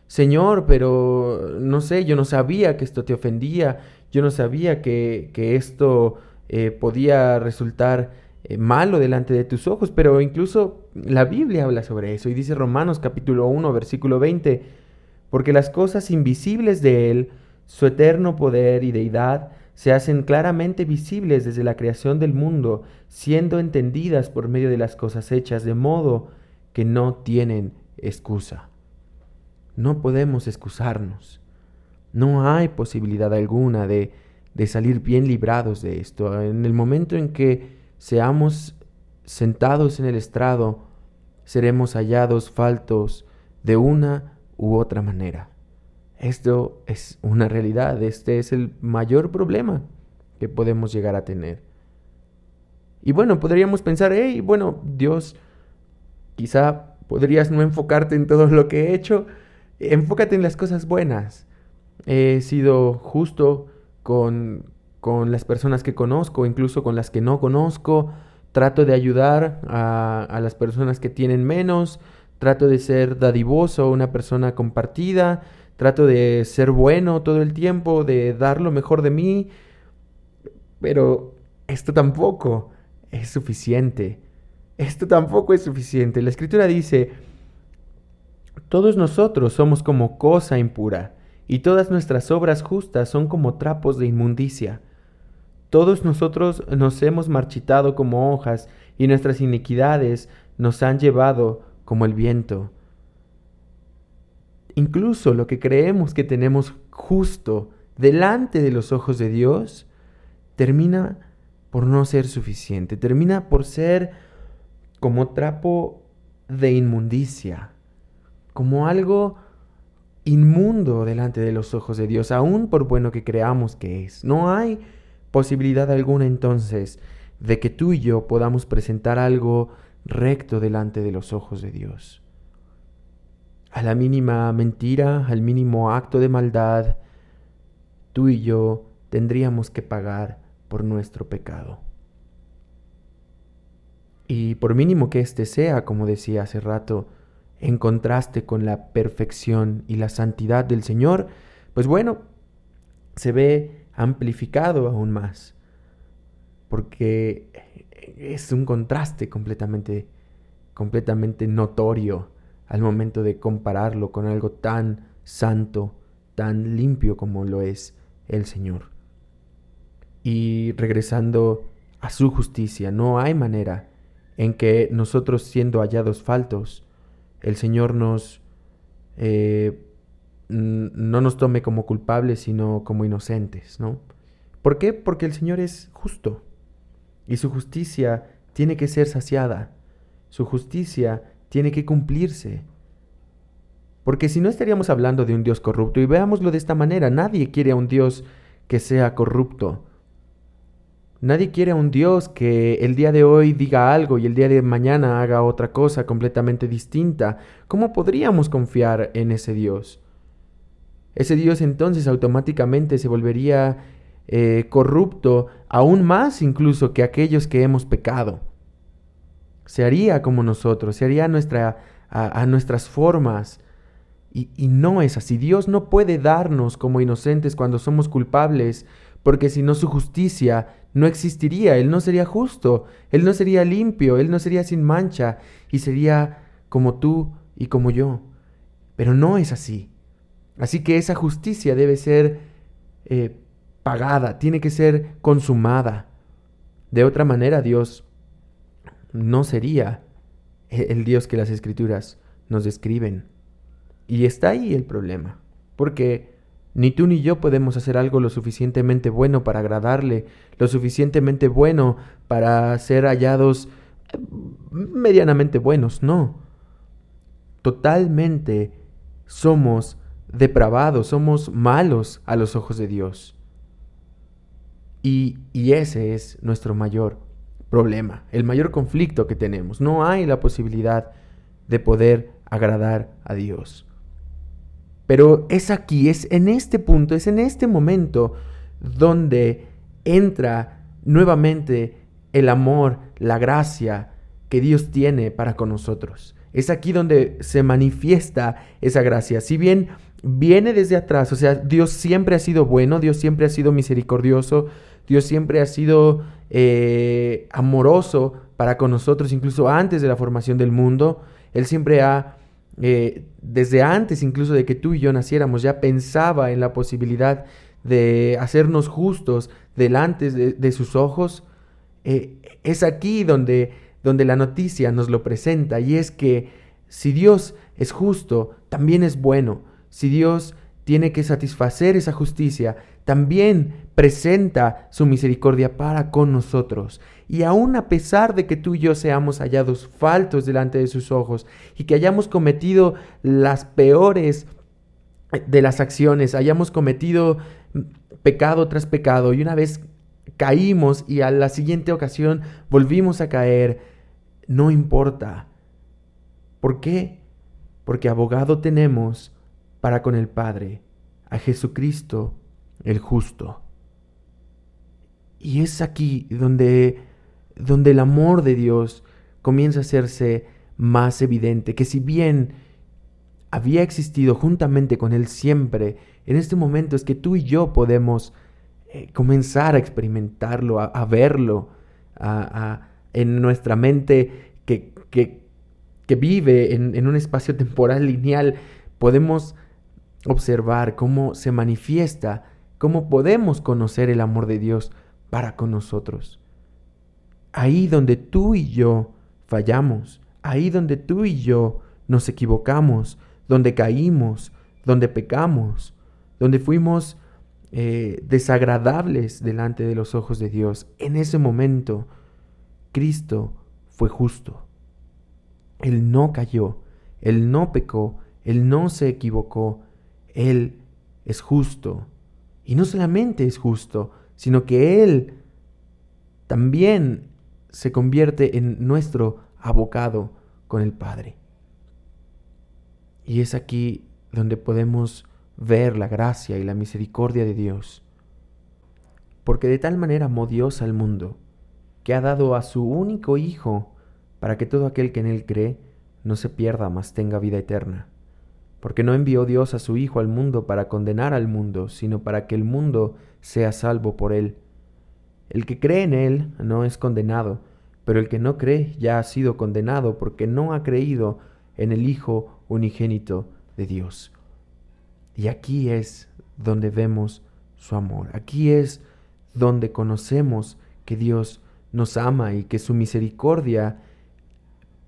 Señor, 0.08 0.66
pero 0.68 1.58
no 1.60 1.82
sé, 1.82 2.06
yo 2.06 2.16
no 2.16 2.26
sabía 2.26 2.78
que 2.78 2.86
esto 2.86 3.04
te 3.04 3.14
ofendía, 3.14 3.80
yo 4.12 4.22
no 4.22 4.32
sabía 4.32 4.82
que, 4.82 5.32
que 5.34 5.56
esto 5.56 6.20
eh, 6.50 6.72
podía 6.72 7.40
resultar 7.40 8.12
eh, 8.44 8.58
malo 8.58 9.00
delante 9.00 9.34
de 9.34 9.46
tus 9.46 9.68
ojos, 9.68 9.90
pero 9.90 10.20
incluso 10.20 10.82
la 10.94 11.26
Biblia 11.26 11.64
habla 11.64 11.82
sobre 11.82 12.14
eso 12.14 12.30
y 12.30 12.34
dice 12.34 12.54
Romanos 12.54 13.00
capítulo 13.00 13.48
1 13.48 13.72
versículo 13.72 14.20
20, 14.20 14.62
porque 15.30 15.54
las 15.54 15.70
cosas 15.70 16.12
invisibles 16.12 16.82
de 16.82 17.10
Él, 17.10 17.30
su 17.66 17.86
eterno 17.86 18.36
poder 18.36 18.84
y 18.84 18.92
deidad 18.92 19.52
se 19.76 19.94
hacen 19.94 20.24
claramente 20.24 20.86
visibles 20.86 21.46
desde 21.46 21.64
la 21.64 21.76
creación 21.76 22.20
del 22.20 22.34
mundo, 22.34 22.84
siendo 23.08 23.60
entendidas 23.60 24.30
por 24.30 24.48
medio 24.48 24.70
de 24.70 24.78
las 24.78 24.96
cosas 24.96 25.32
hechas, 25.32 25.64
de 25.64 25.74
modo 25.74 26.28
que 26.74 26.86
no 26.86 27.16
tienen 27.16 27.72
excusa. 27.98 28.70
No 29.76 30.02
podemos 30.02 30.48
excusarnos. 30.48 31.42
No 32.12 32.48
hay 32.48 32.70
posibilidad 32.70 33.34
alguna 33.34 33.88
de, 33.88 34.12
de 34.54 34.68
salir 34.68 35.00
bien 35.00 35.28
librados 35.28 35.82
de 35.82 36.00
esto. 36.00 36.42
En 36.42 36.66
el 36.66 36.74
momento 36.74 37.16
en 37.16 37.30
que 37.30 37.78
seamos 37.98 38.76
sentados 39.24 40.00
en 40.00 40.06
el 40.06 40.16
estrado, 40.16 40.86
seremos 41.46 41.96
hallados 41.96 42.52
faltos 42.52 43.26
de 43.64 43.78
una 43.78 44.38
u 44.58 44.76
otra 44.76 45.02
manera. 45.02 45.50
Esto 46.18 46.82
es 46.86 47.18
una 47.22 47.48
realidad, 47.48 48.02
este 48.02 48.40
es 48.40 48.54
el 48.54 48.74
mayor 48.82 49.32
problema 49.32 49.82
que 50.40 50.48
podemos 50.48 50.94
llegar 50.94 51.16
a 51.16 51.26
tener. 51.26 51.62
Y 53.02 53.12
bueno, 53.12 53.40
podríamos 53.40 53.82
pensar, 53.82 54.14
hey, 54.14 54.40
bueno, 54.40 54.82
Dios, 54.86 55.36
quizá 56.36 56.96
podrías 57.08 57.52
no 57.52 57.62
enfocarte 57.62 58.16
en 58.16 58.28
todo 58.28 58.48
lo 58.48 58.70
que 58.70 58.88
he 58.88 58.94
hecho, 58.94 59.28
enfócate 59.80 60.36
en 60.36 60.42
las 60.42 60.58
cosas 60.58 60.88
buenas. 60.88 61.48
He 62.06 62.42
sido 62.42 62.94
justo 62.96 63.68
con, 64.02 64.66
con 65.00 65.32
las 65.32 65.46
personas 65.46 65.84
que 65.84 65.96
conozco, 65.96 66.46
incluso 66.46 66.84
con 66.84 66.96
las 66.96 67.12
que 67.12 67.22
no 67.22 67.40
conozco. 67.40 68.12
Trato 68.52 68.86
de 68.86 68.94
ayudar 68.94 69.62
a, 69.68 70.24
a 70.30 70.40
las 70.40 70.56
personas 70.56 71.00
que 71.00 71.10
tienen 71.10 71.44
menos. 71.44 72.00
Trato 72.40 72.68
de 72.68 72.80
ser 72.80 73.20
dadivoso, 73.20 73.90
una 73.90 74.12
persona 74.12 74.54
compartida 74.56 75.42
trato 75.78 76.06
de 76.06 76.46
ser 76.46 76.72
bueno 76.72 77.22
todo 77.24 77.42
el 77.42 77.54
tiempo, 77.54 78.04
de 78.04 78.34
dar 78.34 78.62
lo 78.62 78.72
mejor 78.72 79.02
de 79.02 79.10
mí, 79.10 79.50
pero 80.80 81.36
esto 81.68 81.94
tampoco 81.94 82.72
es 83.12 83.30
suficiente. 83.30 84.20
Esto 84.78 85.08
tampoco 85.08 85.54
es 85.54 85.64
suficiente. 85.64 86.22
La 86.22 86.30
escritura 86.30 86.68
dice, 86.68 87.12
todos 88.70 88.98
nosotros 88.98 89.54
somos 89.54 89.84
como 89.84 90.18
cosa 90.18 90.58
impura, 90.58 91.16
y 91.48 91.60
todas 91.60 91.92
nuestras 91.92 92.32
obras 92.32 92.62
justas 92.62 93.10
son 93.10 93.28
como 93.28 93.56
trapos 93.56 93.98
de 93.98 94.08
inmundicia. 94.08 94.82
Todos 95.70 96.06
nosotros 96.06 96.64
nos 96.70 97.02
hemos 97.04 97.30
marchitado 97.30 97.96
como 97.96 98.34
hojas, 98.34 98.70
y 98.98 99.08
nuestras 99.08 99.42
iniquidades 99.42 100.30
nos 100.58 100.84
han 100.84 101.00
llevado 101.00 101.62
como 101.86 102.06
el 102.06 102.14
viento. 102.14 102.72
Incluso 104.76 105.34
lo 105.34 105.48
que 105.48 105.60
creemos 105.60 106.14
que 106.14 106.24
tenemos 106.24 106.74
justo 106.90 107.70
delante 107.98 108.62
de 108.62 108.72
los 108.72 108.92
ojos 108.92 109.18
de 109.18 109.30
Dios 109.30 109.86
termina 110.56 111.20
por 111.70 111.86
no 111.86 112.06
ser 112.06 112.28
suficiente, 112.28 112.98
termina 112.98 113.50
por 113.50 113.66
ser 113.66 114.12
como 115.00 115.30
trapo 115.30 116.02
de 116.48 116.72
inmundicia, 116.72 117.73
como 118.54 118.88
algo 118.88 119.36
inmundo 120.26 121.06
delante 121.06 121.42
de 121.42 121.52
los 121.52 121.74
ojos 121.74 121.98
de 121.98 122.08
Dios, 122.08 122.32
aun 122.32 122.70
por 122.70 122.88
bueno 122.88 123.12
que 123.12 123.24
creamos 123.24 123.76
que 123.76 124.06
es. 124.06 124.24
No 124.24 124.52
hay 124.52 124.80
posibilidad 125.32 125.92
alguna 125.92 126.26
entonces 126.26 127.00
de 127.40 127.60
que 127.60 127.70
tú 127.70 127.94
y 127.94 128.00
yo 128.00 128.28
podamos 128.28 128.66
presentar 128.66 129.20
algo 129.20 129.70
recto 130.06 130.60
delante 130.60 131.02
de 131.02 131.12
los 131.12 131.34
ojos 131.34 131.62
de 131.62 131.72
Dios 131.72 132.24
a 133.74 133.82
la 133.82 133.96
mínima 133.96 134.54
mentira, 134.54 135.26
al 135.28 135.42
mínimo 135.42 135.92
acto 135.92 136.20
de 136.20 136.30
maldad, 136.30 136.98
tú 138.14 138.30
y 138.30 138.42
yo 138.42 138.86
tendríamos 139.10 139.72
que 139.72 139.82
pagar 139.82 140.40
por 140.68 140.84
nuestro 140.84 141.28
pecado. 141.28 141.80
Y 144.28 144.56
por 144.56 144.76
mínimo 144.76 145.10
que 145.10 145.20
éste 145.20 145.48
sea, 145.48 145.86
como 145.86 146.06
decía 146.06 146.44
hace 146.44 146.60
rato, 146.60 147.08
en 147.64 147.78
contraste 147.78 148.44
con 148.44 148.66
la 148.66 148.88
perfección 148.92 149.86
y 149.88 149.96
la 149.96 150.10
santidad 150.10 150.66
del 150.66 150.84
Señor, 150.84 151.28
pues 151.74 151.88
bueno, 151.88 152.20
se 153.16 153.32
ve 153.32 153.86
amplificado 153.94 154.88
aún 154.90 155.12
más, 155.12 155.56
porque 156.68 157.50
es 158.18 158.52
un 158.52 158.66
contraste 158.66 159.30
completamente, 159.30 160.08
completamente 160.74 161.48
notorio 161.48 162.28
al 162.68 162.82
momento 162.82 163.24
de 163.24 163.40
compararlo 163.40 164.12
con 164.12 164.26
algo 164.26 164.52
tan 164.52 165.08
santo, 165.24 165.96
tan 166.36 166.76
limpio 166.76 167.16
como 167.16 167.46
lo 167.46 167.62
es 167.62 167.96
el 168.28 168.46
Señor. 168.46 168.90
Y 170.22 170.74
regresando 170.74 171.70
a 172.02 172.10
su 172.10 172.30
justicia, 172.30 172.92
no 172.92 173.20
hay 173.20 173.34
manera 173.34 173.90
en 174.36 174.54
que 174.54 174.90
nosotros 174.92 175.44
siendo 175.44 175.80
hallados 175.80 176.24
faltos, 176.24 176.84
el 177.44 177.56
Señor 177.56 177.94
nos 177.94 178.42
eh, 179.18 179.80
no 180.50 181.22
nos 181.22 181.38
tome 181.38 181.62
como 181.62 181.86
culpables, 181.86 182.42
sino 182.42 182.84
como 182.84 183.06
inocentes, 183.06 183.80
¿no? 183.80 184.00
¿Por 184.62 184.78
qué? 184.78 184.94
Porque 184.94 185.26
el 185.26 185.34
Señor 185.34 185.60
es 185.60 185.90
justo 185.94 186.44
y 187.28 187.38
su 187.38 187.50
justicia 187.50 188.28
tiene 188.54 188.78
que 188.78 188.88
ser 188.88 189.08
saciada. 189.08 189.72
Su 190.30 190.46
justicia 190.46 191.24
tiene 191.50 191.72
que 191.72 191.86
cumplirse. 191.86 192.62
Porque 194.04 194.30
si 194.30 194.42
no 194.42 194.50
estaríamos 194.50 194.90
hablando 194.90 195.26
de 195.26 195.34
un 195.34 195.44
Dios 195.44 195.60
corrupto, 195.60 196.00
y 196.00 196.06
veámoslo 196.06 196.52
de 196.52 196.58
esta 196.58 196.76
manera, 196.76 197.10
nadie 197.10 197.52
quiere 197.52 197.72
a 197.72 197.76
un 197.76 197.88
Dios 197.88 198.24
que 198.68 198.80
sea 198.80 199.16
corrupto. 199.16 199.86
Nadie 201.24 201.52
quiere 201.52 201.72
a 201.72 201.76
un 201.76 201.90
Dios 201.90 202.28
que 202.28 202.74
el 202.82 202.96
día 202.96 203.14
de 203.14 203.24
hoy 203.24 203.54
diga 203.54 203.94
algo 203.94 204.18
y 204.18 204.26
el 204.26 204.36
día 204.36 204.50
de 204.50 204.62
mañana 204.62 205.22
haga 205.22 205.42
otra 205.42 205.72
cosa 205.72 206.06
completamente 206.06 206.68
distinta. 206.68 207.38
¿Cómo 207.70 207.94
podríamos 207.94 208.50
confiar 208.50 209.10
en 209.14 209.32
ese 209.32 209.54
Dios? 209.54 210.02
Ese 211.16 211.38
Dios 211.38 211.62
entonces 211.62 212.10
automáticamente 212.10 212.98
se 212.98 213.08
volvería 213.08 213.78
eh, 214.28 214.66
corrupto 214.68 215.48
aún 215.70 216.04
más 216.04 216.42
incluso 216.42 216.92
que 216.92 217.04
aquellos 217.04 217.48
que 217.48 217.64
hemos 217.64 217.86
pecado 217.86 218.42
se 219.66 219.86
haría 219.86 220.22
como 220.22 220.44
nosotros, 220.44 220.98
se 220.98 221.06
haría 221.06 221.24
a, 221.24 221.30
nuestra, 221.30 221.78
a, 222.10 222.46
nuestras 222.48 222.90
formas. 222.90 223.62
Y 224.36 224.68
no 224.68 225.02
es 225.04 225.16
así. 225.16 225.38
Dios 225.38 225.70
no 225.70 225.90
puede 225.92 226.18
darnos 226.18 226.76
como 226.76 227.00
inocentes 227.00 227.56
cuando 227.56 227.78
somos 227.80 228.10
culpables, 228.10 228.88
porque 229.24 229.50
si 229.50 229.64
no 229.64 229.74
su 229.74 229.88
justicia 229.88 230.76
no 230.94 231.08
existiría, 231.08 231.78
Él 231.78 231.90
no 231.90 232.02
sería 232.02 232.26
justo, 232.26 232.86
Él 233.10 233.24
no 233.24 233.34
sería 233.34 233.66
limpio, 233.66 234.18
Él 234.18 234.30
no 234.30 234.38
sería 234.38 234.64
sin 234.64 234.84
mancha, 234.84 235.40
y 235.72 235.80
sería 235.80 236.44
como 236.70 236.96
tú 236.96 237.34
y 237.56 237.68
como 237.68 237.90
yo. 237.90 238.22
Pero 238.96 239.14
no 239.14 239.38
es 239.38 239.52
así. 239.52 239.90
Así 240.58 240.84
que 240.84 240.98
esa 240.98 241.16
justicia 241.16 241.74
debe 241.74 241.98
ser 241.98 242.42
eh, 243.06 243.36
pagada, 243.82 244.38
tiene 244.38 244.62
que 244.62 244.70
ser 244.70 245.16
consumada. 245.22 246.08
De 246.92 247.04
otra 247.04 247.26
manera, 247.26 247.62
Dios 247.62 248.06
no 249.14 249.44
sería 249.44 250.04
el 250.70 251.06
Dios 251.06 251.28
que 251.28 251.38
las 251.38 251.50
escrituras 251.50 252.20
nos 252.50 252.64
describen. 252.64 253.26
Y 254.06 254.26
está 254.26 254.50
ahí 254.50 254.74
el 254.74 254.84
problema, 254.84 255.40
porque 255.76 256.33
ni 256.74 256.92
tú 256.92 257.08
ni 257.08 257.22
yo 257.22 257.40
podemos 257.40 257.78
hacer 257.78 257.98
algo 257.98 258.20
lo 258.20 258.30
suficientemente 258.30 259.10
bueno 259.10 259.44
para 259.44 259.60
agradarle, 259.60 260.26
lo 260.58 260.68
suficientemente 260.68 261.48
bueno 261.48 261.98
para 262.28 262.78
ser 262.80 263.06
hallados 263.06 263.70
eh, 264.12 264.18
medianamente 264.72 265.60
buenos, 265.60 266.02
no. 266.02 266.40
Totalmente 267.62 268.72
somos 269.26 269.98
depravados, 270.28 271.08
somos 271.08 271.52
malos 271.52 272.22
a 272.26 272.36
los 272.36 272.56
ojos 272.56 272.78
de 272.78 272.88
Dios. 272.88 273.38
Y, 275.04 275.38
y 275.52 275.74
ese 275.74 276.16
es 276.16 276.40
nuestro 276.42 276.74
mayor 276.74 277.20
problema, 277.70 278.24
el 278.32 278.44
mayor 278.44 278.72
conflicto 278.72 279.28
que 279.28 279.36
tenemos. 279.36 279.80
No 279.80 280.06
hay 280.06 280.26
la 280.26 280.40
posibilidad 280.40 281.12
de 281.68 281.80
poder 281.80 282.32
agradar 282.46 283.12
a 283.24 283.34
Dios. 283.34 283.86
Pero 285.08 285.46
es 285.50 285.70
aquí, 285.70 286.10
es 286.10 286.28
en 286.32 286.48
este 286.48 286.80
punto, 286.80 287.16
es 287.16 287.28
en 287.28 287.40
este 287.40 287.68
momento 287.68 288.34
donde 288.80 289.68
entra 290.06 290.86
nuevamente 291.04 291.98
el 292.32 292.50
amor, 292.50 293.00
la 293.18 293.38
gracia 293.38 294.12
que 294.50 294.62
Dios 294.62 294.92
tiene 294.92 295.32
para 295.32 295.56
con 295.56 295.70
nosotros. 295.70 296.36
Es 296.54 296.70
aquí 296.70 296.92
donde 296.92 297.38
se 297.42 297.64
manifiesta 297.64 298.64
esa 298.82 299.02
gracia. 299.02 299.42
Si 299.42 299.58
bien 299.58 299.90
viene 300.22 300.74
desde 300.74 300.96
atrás, 300.96 301.32
o 301.32 301.36
sea, 301.36 301.56
Dios 301.56 301.90
siempre 301.90 302.36
ha 302.36 302.40
sido 302.40 302.66
bueno, 302.66 303.00
Dios 303.00 303.18
siempre 303.18 303.46
ha 303.46 303.50
sido 303.50 303.72
misericordioso, 303.72 304.68
Dios 305.08 305.26
siempre 305.26 305.60
ha 305.60 305.66
sido 305.66 306.24
eh, 306.50 307.48
amoroso 307.52 308.34
para 308.56 308.78
con 308.78 308.92
nosotros, 308.92 309.34
incluso 309.34 309.68
antes 309.68 310.02
de 310.02 310.08
la 310.08 310.16
formación 310.16 310.58
del 310.58 310.72
mundo. 310.72 311.22
Él 311.54 311.66
siempre 311.66 312.02
ha 312.02 312.38
eh, 312.82 313.26
desde 313.42 313.82
antes 313.84 314.24
incluso 314.24 314.54
de 314.54 314.66
que 314.66 314.76
tú 314.76 314.94
y 314.94 315.00
yo 315.00 315.14
naciéramos, 315.14 315.62
ya 315.62 315.80
pensaba 315.80 316.52
en 316.52 316.60
la 316.60 316.74
posibilidad 316.74 317.46
de 317.84 318.38
hacernos 318.40 318.88
justos 318.88 319.50
delante 319.76 320.32
de, 320.32 320.72
sus 320.72 320.96
ojos, 320.96 321.44
eh, 322.04 322.38
es 322.64 322.84
aquí 322.84 323.24
donde, 323.24 323.74
donde 324.04 324.26
la 324.26 324.36
noticia 324.36 324.92
nos 324.92 325.10
lo 325.10 325.24
presenta 325.24 325.80
y 325.80 325.96
es 325.96 326.12
que 326.12 326.50
si 326.88 327.12
Dios 327.12 327.56
es 327.78 327.92
justo, 327.92 328.52
también 328.70 329.04
es 329.04 329.20
bueno. 329.20 329.62
Si 329.90 330.10
Dios 330.10 330.56
tiene 330.84 331.12
que 331.12 331.24
satisfacer 331.24 331.96
esa 331.96 332.12
justicia, 332.12 332.78
también 333.06 333.74
presenta 333.96 334.88
su 334.92 335.06
misericordia 335.06 335.78
para 335.78 336.12
con 336.12 336.32
nosotros. 336.32 337.02
Y 337.34 337.42
aun 337.42 337.76
a 337.76 337.90
pesar 337.90 338.36
de 338.36 338.46
que 338.46 338.56
tú 338.56 338.76
y 338.76 338.80
yo 338.80 338.94
seamos 338.94 339.40
hallados 339.40 339.90
faltos 339.98 340.46
delante 340.46 340.78
de 340.78 340.86
sus 340.86 341.12
ojos 341.12 341.48
y 341.76 341.86
que 341.86 341.96
hayamos 341.96 342.28
cometido 342.28 342.94
las 343.24 343.66
peores 343.66 344.46
de 345.48 345.62
las 345.64 345.80
acciones, 345.80 346.36
hayamos 346.36 346.70
cometido 346.70 347.40
pecado 348.22 348.68
tras 348.68 348.86
pecado 348.86 349.34
y 349.34 349.42
una 349.42 349.56
vez 349.56 349.80
caímos 350.38 351.06
y 351.08 351.22
a 351.22 351.32
la 351.32 351.50
siguiente 351.50 351.92
ocasión 351.92 352.42
volvimos 352.70 353.20
a 353.20 353.30
caer, 353.30 353.80
no 354.46 354.70
importa. 354.70 355.48
¿Por 356.60 356.82
qué? 356.82 357.24
Porque 357.84 358.10
abogado 358.10 358.60
tenemos 358.60 359.34
para 359.82 360.04
con 360.04 360.14
el 360.14 360.30
Padre, 360.30 360.84
a 361.32 361.40
Jesucristo 361.40 362.36
el 362.84 363.00
justo. 363.00 363.64
Y 365.40 365.62
es 365.62 365.82
aquí 365.82 366.28
donde, 366.30 367.12
donde 367.56 367.92
el 367.92 368.00
amor 368.00 368.42
de 368.44 368.56
Dios 368.56 369.04
comienza 369.42 369.80
a 369.80 369.82
hacerse 369.82 370.46
más 370.78 371.22
evidente, 371.22 371.76
que 371.76 371.86
si 371.86 372.00
bien 372.00 372.54
había 373.52 373.84
existido 373.84 374.36
juntamente 374.36 374.98
con 374.98 375.14
Él 375.14 375.28
siempre, 375.28 375.98
en 376.26 376.38
este 376.38 376.56
momento 376.56 376.96
es 376.96 377.04
que 377.04 377.16
tú 377.16 377.36
y 377.36 377.44
yo 377.44 377.74
podemos 377.74 378.34
eh, 378.88 379.10
comenzar 379.14 379.76
a 379.76 379.78
experimentarlo, 379.78 380.80
a, 380.80 381.06
verlo, 381.06 381.70
en 383.14 383.42
nuestra 383.42 383.76
mente 383.76 384.54
que, 384.66 384.94
que, 385.10 385.42
vive 386.16 386.76
en, 386.76 386.96
en 386.96 387.08
un 387.08 387.16
espacio 387.16 387.56
temporal 387.56 388.06
lineal, 388.06 388.56
podemos 389.00 389.56
observar 390.28 390.96
cómo 390.96 391.34
se 391.34 391.52
manifiesta, 391.52 392.44
cómo 392.78 393.10
podemos 393.10 393.62
conocer 393.62 394.12
el 394.12 394.22
amor 394.22 394.46
de 394.46 394.60
Dios 394.60 394.92
para 395.32 395.56
con 395.56 395.72
nosotros. 395.72 396.40
Ahí 397.54 397.88
donde 397.88 398.18
tú 398.18 398.56
y 398.56 398.70
yo 398.70 399.12
fallamos, 399.46 400.22
ahí 400.42 400.70
donde 400.70 400.98
tú 400.98 401.24
y 401.24 401.42
yo 401.42 401.82
nos 402.08 402.28
equivocamos, 402.28 403.18
donde 403.48 403.74
caímos, 403.74 404.52
donde 404.86 405.08
pecamos, 405.08 405.94
donde 406.40 406.60
fuimos 406.60 407.18
eh, 407.72 408.24
desagradables 408.28 409.42
delante 409.42 409.86
de 409.86 409.96
los 409.96 410.16
ojos 410.16 410.40
de 410.40 410.50
Dios, 410.50 410.88
en 411.00 411.16
ese 411.16 411.38
momento 411.38 412.08
Cristo 412.92 413.54
fue 413.90 414.10
justo. 414.10 414.66
Él 415.80 416.12
no 416.12 416.34
cayó, 416.34 416.80
Él 417.22 417.52
no 417.52 417.72
pecó, 417.72 418.18
Él 418.44 418.68
no 418.70 418.90
se 418.90 419.08
equivocó, 419.08 419.82
Él 420.34 420.80
es 421.26 421.42
justo. 421.42 422.08
Y 422.66 422.76
no 422.76 422.86
solamente 422.86 423.46
es 423.46 423.58
justo, 423.58 424.12
sino 424.36 424.66
que 424.66 425.04
Él 425.04 425.34
también 426.48 427.33
se 427.74 427.92
convierte 427.92 428.58
en 428.58 428.88
nuestro 428.88 429.40
abocado 429.60 430.32
con 430.68 430.82
el 430.84 430.94
Padre. 430.94 431.36
Y 433.26 433.42
es 433.42 433.56
aquí 433.56 434.06
donde 434.32 434.58
podemos 434.58 435.26
ver 435.58 435.98
la 435.98 436.08
gracia 436.08 436.60
y 436.60 436.64
la 436.64 436.76
misericordia 436.76 437.46
de 437.46 437.56
Dios. 437.56 438.04
Porque 439.44 439.68
de 439.68 439.80
tal 439.80 439.98
manera 439.98 440.28
amó 440.28 440.46
Dios 440.46 440.84
al 440.84 440.94
mundo, 440.94 441.36
que 442.04 442.14
ha 442.14 442.22
dado 442.22 442.56
a 442.56 442.62
su 442.62 442.88
único 442.88 443.38
Hijo, 443.38 443.96
para 444.40 444.58
que 444.58 444.68
todo 444.68 444.86
aquel 444.86 445.12
que 445.12 445.22
en 445.22 445.26
él 445.26 445.46
cree 445.46 445.80
no 446.24 446.36
se 446.36 446.50
pierda, 446.50 446.90
mas 446.90 447.14
tenga 447.14 447.40
vida 447.40 447.58
eterna. 447.58 448.08
Porque 448.82 449.04
no 449.04 449.16
envió 449.16 449.46
Dios 449.46 449.74
a 449.74 449.80
su 449.80 449.98
Hijo 449.98 450.20
al 450.20 450.28
mundo 450.28 450.68
para 450.68 450.90
condenar 450.90 451.34
al 451.34 451.48
mundo, 451.48 451.90
sino 451.90 452.20
para 452.20 452.46
que 452.46 452.54
el 452.54 452.66
mundo 452.66 453.16
sea 453.42 453.72
salvo 453.72 454.16
por 454.16 454.32
él. 454.32 454.58
El 455.54 455.66
que 455.66 455.80
cree 455.80 456.02
en 456.02 456.14
él 456.14 456.52
no 456.58 456.84
es 456.84 456.98
condenado, 456.98 457.62
pero 458.06 458.20
el 458.20 458.28
que 458.28 458.40
no 458.40 458.58
cree 458.58 458.96
ya 459.00 459.20
ha 459.20 459.24
sido 459.24 459.56
condenado 459.56 460.18
porque 460.18 460.48
no 460.48 460.74
ha 460.74 460.84
creído 460.84 461.40
en 461.78 461.92
el 461.92 462.10
Hijo 462.10 462.60
unigénito 462.68 463.48
de 463.78 463.86
Dios. 463.86 464.34
Y 465.36 465.48
aquí 465.48 465.90
es 465.90 466.28
donde 466.58 466.90
vemos 466.90 467.44
su 467.76 467.96
amor. 467.96 468.30
Aquí 468.34 468.72
es 468.72 469.02
donde 469.54 469.92
conocemos 469.92 470.78
que 471.06 471.16
Dios 471.16 471.62
nos 471.92 472.18
ama 472.18 472.54
y 472.54 472.64
que 472.64 472.80
su 472.80 472.94
misericordia 472.96 474.00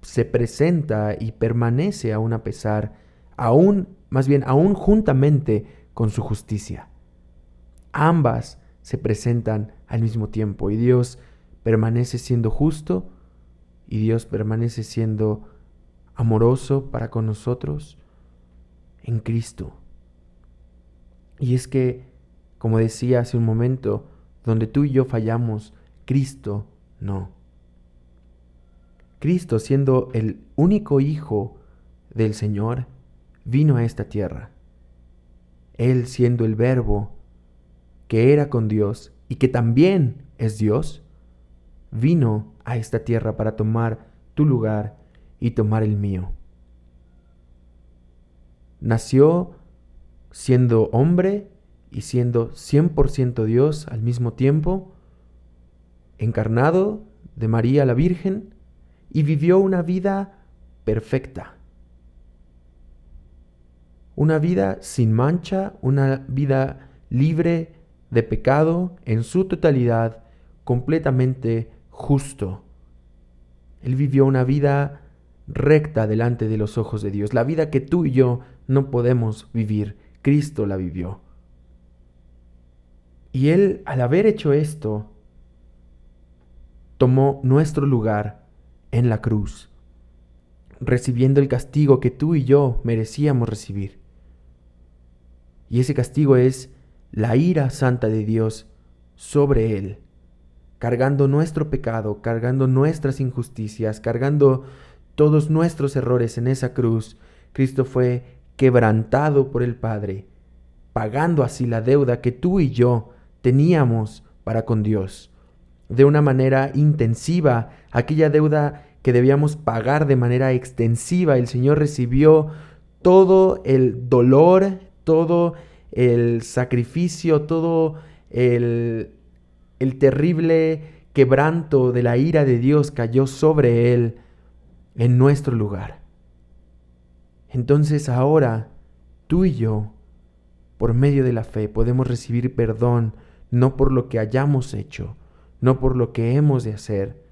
se 0.01 0.25
presenta 0.25 1.15
y 1.19 1.31
permanece 1.31 2.13
aún 2.13 2.33
a 2.33 2.43
pesar, 2.43 2.93
aún, 3.35 3.87
más 4.09 4.27
bien, 4.27 4.43
aún 4.45 4.75
juntamente 4.75 5.65
con 5.95 6.11
su 6.11 6.21
justicia. 6.21 6.89
Ambas 7.91 8.59
se 8.83 8.99
presentan 8.99 9.71
al 9.87 10.01
mismo 10.01 10.29
tiempo 10.29 10.71
y 10.71 10.77
Dios 10.77 11.19
permanece 11.63 12.17
siendo 12.17 12.49
justo 12.49 13.09
y 13.87 13.99
Dios 13.99 14.25
permanece 14.25 14.83
siendo 14.83 15.47
amoroso 16.15 16.91
para 16.91 17.09
con 17.09 17.25
nosotros 17.25 17.97
en 19.03 19.19
Cristo. 19.19 19.73
Y 21.39 21.55
es 21.55 21.67
que, 21.67 22.05
como 22.57 22.79
decía 22.79 23.19
hace 23.19 23.37
un 23.37 23.45
momento, 23.45 24.05
donde 24.43 24.67
tú 24.67 24.83
y 24.83 24.91
yo 24.91 25.05
fallamos, 25.05 25.73
Cristo 26.05 26.65
no. 26.99 27.29
Cristo, 29.19 29.59
siendo 29.59 30.09
el 30.13 30.39
único 30.55 30.99
Hijo 30.99 31.57
del 32.13 32.33
Señor, 32.33 32.87
vino 33.43 33.77
a 33.77 33.83
esta 33.83 34.05
tierra. 34.05 34.51
Él 35.73 36.07
siendo 36.07 36.45
el 36.45 36.55
Verbo 36.55 37.11
que 38.07 38.33
era 38.33 38.49
con 38.49 38.67
Dios 38.67 39.11
y 39.27 39.35
que 39.35 39.47
también 39.47 40.23
es 40.37 40.57
Dios, 40.57 41.03
vino 41.91 42.53
a 42.63 42.77
esta 42.77 42.99
tierra 42.99 43.37
para 43.37 43.55
tomar 43.55 44.07
tu 44.33 44.45
lugar 44.45 44.97
y 45.39 45.51
tomar 45.51 45.83
el 45.83 45.95
mío. 45.95 46.31
Nació 48.81 49.55
siendo 50.31 50.89
hombre 50.91 51.49
y 51.91 52.01
siendo 52.01 52.51
100% 52.51 53.45
Dios 53.45 53.87
al 53.87 54.01
mismo 54.01 54.33
tiempo, 54.33 54.93
encarnado 56.17 57.03
de 57.35 57.47
María 57.47 57.85
la 57.85 57.93
Virgen, 57.93 58.53
y 59.11 59.23
vivió 59.23 59.59
una 59.59 59.81
vida 59.81 60.39
perfecta. 60.83 61.55
Una 64.15 64.39
vida 64.39 64.79
sin 64.81 65.13
mancha, 65.13 65.73
una 65.81 66.25
vida 66.27 66.89
libre 67.09 67.74
de 68.11 68.23
pecado 68.23 68.95
en 69.05 69.23
su 69.23 69.45
totalidad, 69.45 70.23
completamente 70.63 71.69
justo. 71.89 72.63
Él 73.81 73.95
vivió 73.95 74.25
una 74.25 74.43
vida 74.43 75.01
recta 75.47 76.07
delante 76.07 76.47
de 76.47 76.57
los 76.57 76.77
ojos 76.77 77.01
de 77.01 77.11
Dios, 77.11 77.33
la 77.33 77.43
vida 77.43 77.69
que 77.69 77.81
tú 77.81 78.05
y 78.05 78.11
yo 78.11 78.39
no 78.67 78.89
podemos 78.89 79.49
vivir 79.53 79.97
Cristo 80.25 80.65
la 80.65 80.75
vivió. 80.75 81.19
Y 83.31 83.49
Él, 83.49 83.83
al 83.85 84.01
haber 84.01 84.25
hecho 84.25 84.53
esto, 84.53 85.11
tomó 86.97 87.41
nuestro 87.43 87.85
lugar 87.85 88.43
en 88.91 89.07
la 89.07 89.21
cruz, 89.21 89.69
recibiendo 90.81 91.41
el 91.41 91.47
castigo 91.47 91.99
que 91.99 92.09
tú 92.09 92.33
y 92.33 92.43
yo 92.43 92.81
merecíamos 92.83 93.47
recibir. 93.47 93.99
Y 95.69 95.79
ese 95.79 95.93
castigo 95.93 96.37
es 96.37 96.71
la 97.15 97.37
ira 97.37 97.69
santa 97.69 98.07
de 98.07 98.25
Dios 98.25 98.67
sobre 99.15 99.77
Él, 99.77 99.99
cargando 100.79 101.29
nuestro 101.29 101.69
pecado, 101.69 102.21
cargando 102.21 102.67
nuestras 102.67 103.21
injusticias, 103.21 104.01
cargando 104.01 104.65
todos 105.15 105.49
nuestros 105.49 105.95
errores 105.95 106.37
en 106.37 106.47
esa 106.47 106.73
cruz. 106.73 107.17
Cristo 107.53 107.85
fue 107.85 108.23
quebrantado 108.57 109.49
por 109.49 109.63
el 109.63 109.75
Padre, 109.75 110.27
pagando 110.91 111.43
así 111.43 111.65
la 111.65 111.79
deuda 111.79 112.19
que 112.19 112.33
tú 112.33 112.59
y 112.59 112.71
yo 112.71 113.11
teníamos 113.41 114.25
para 114.43 114.65
con 114.65 114.83
Dios. 114.83 115.31
De 115.87 116.03
una 116.03 116.21
manera 116.21 116.71
intensiva, 116.73 117.69
aquella 117.91 118.29
deuda 118.29 118.87
que 119.03 119.13
debíamos 119.13 119.55
pagar 119.55 120.05
de 120.05 120.17
manera 120.17 120.51
extensiva, 120.51 121.37
el 121.37 121.47
Señor 121.47 121.79
recibió 121.79 122.49
todo 123.01 123.61
el 123.63 124.09
dolor, 124.09 124.79
todo 125.05 125.53
el 125.53 125.74
sacrificio, 126.41 127.43
todo 127.43 127.95
el, 128.29 129.11
el 129.79 129.97
terrible 129.97 130.81
quebranto 131.13 131.91
de 131.91 132.03
la 132.03 132.17
ira 132.17 132.43
de 132.43 132.59
Dios 132.59 132.91
cayó 132.91 133.27
sobre 133.27 133.93
Él 133.93 134.17
en 134.95 135.17
nuestro 135.17 135.55
lugar. 135.55 136.01
Entonces 137.49 138.09
ahora 138.09 138.69
tú 139.27 139.45
y 139.45 139.55
yo, 139.55 139.93
por 140.77 140.93
medio 140.93 141.23
de 141.23 141.33
la 141.33 141.43
fe, 141.43 141.69
podemos 141.69 142.07
recibir 142.07 142.53
perdón 142.55 143.13
no 143.51 143.77
por 143.77 143.93
lo 143.93 144.09
que 144.09 144.19
hayamos 144.19 144.73
hecho, 144.73 145.15
no 145.61 145.79
por 145.79 145.95
lo 145.95 146.11
que 146.11 146.35
hemos 146.35 146.65
de 146.65 146.73
hacer, 146.73 147.23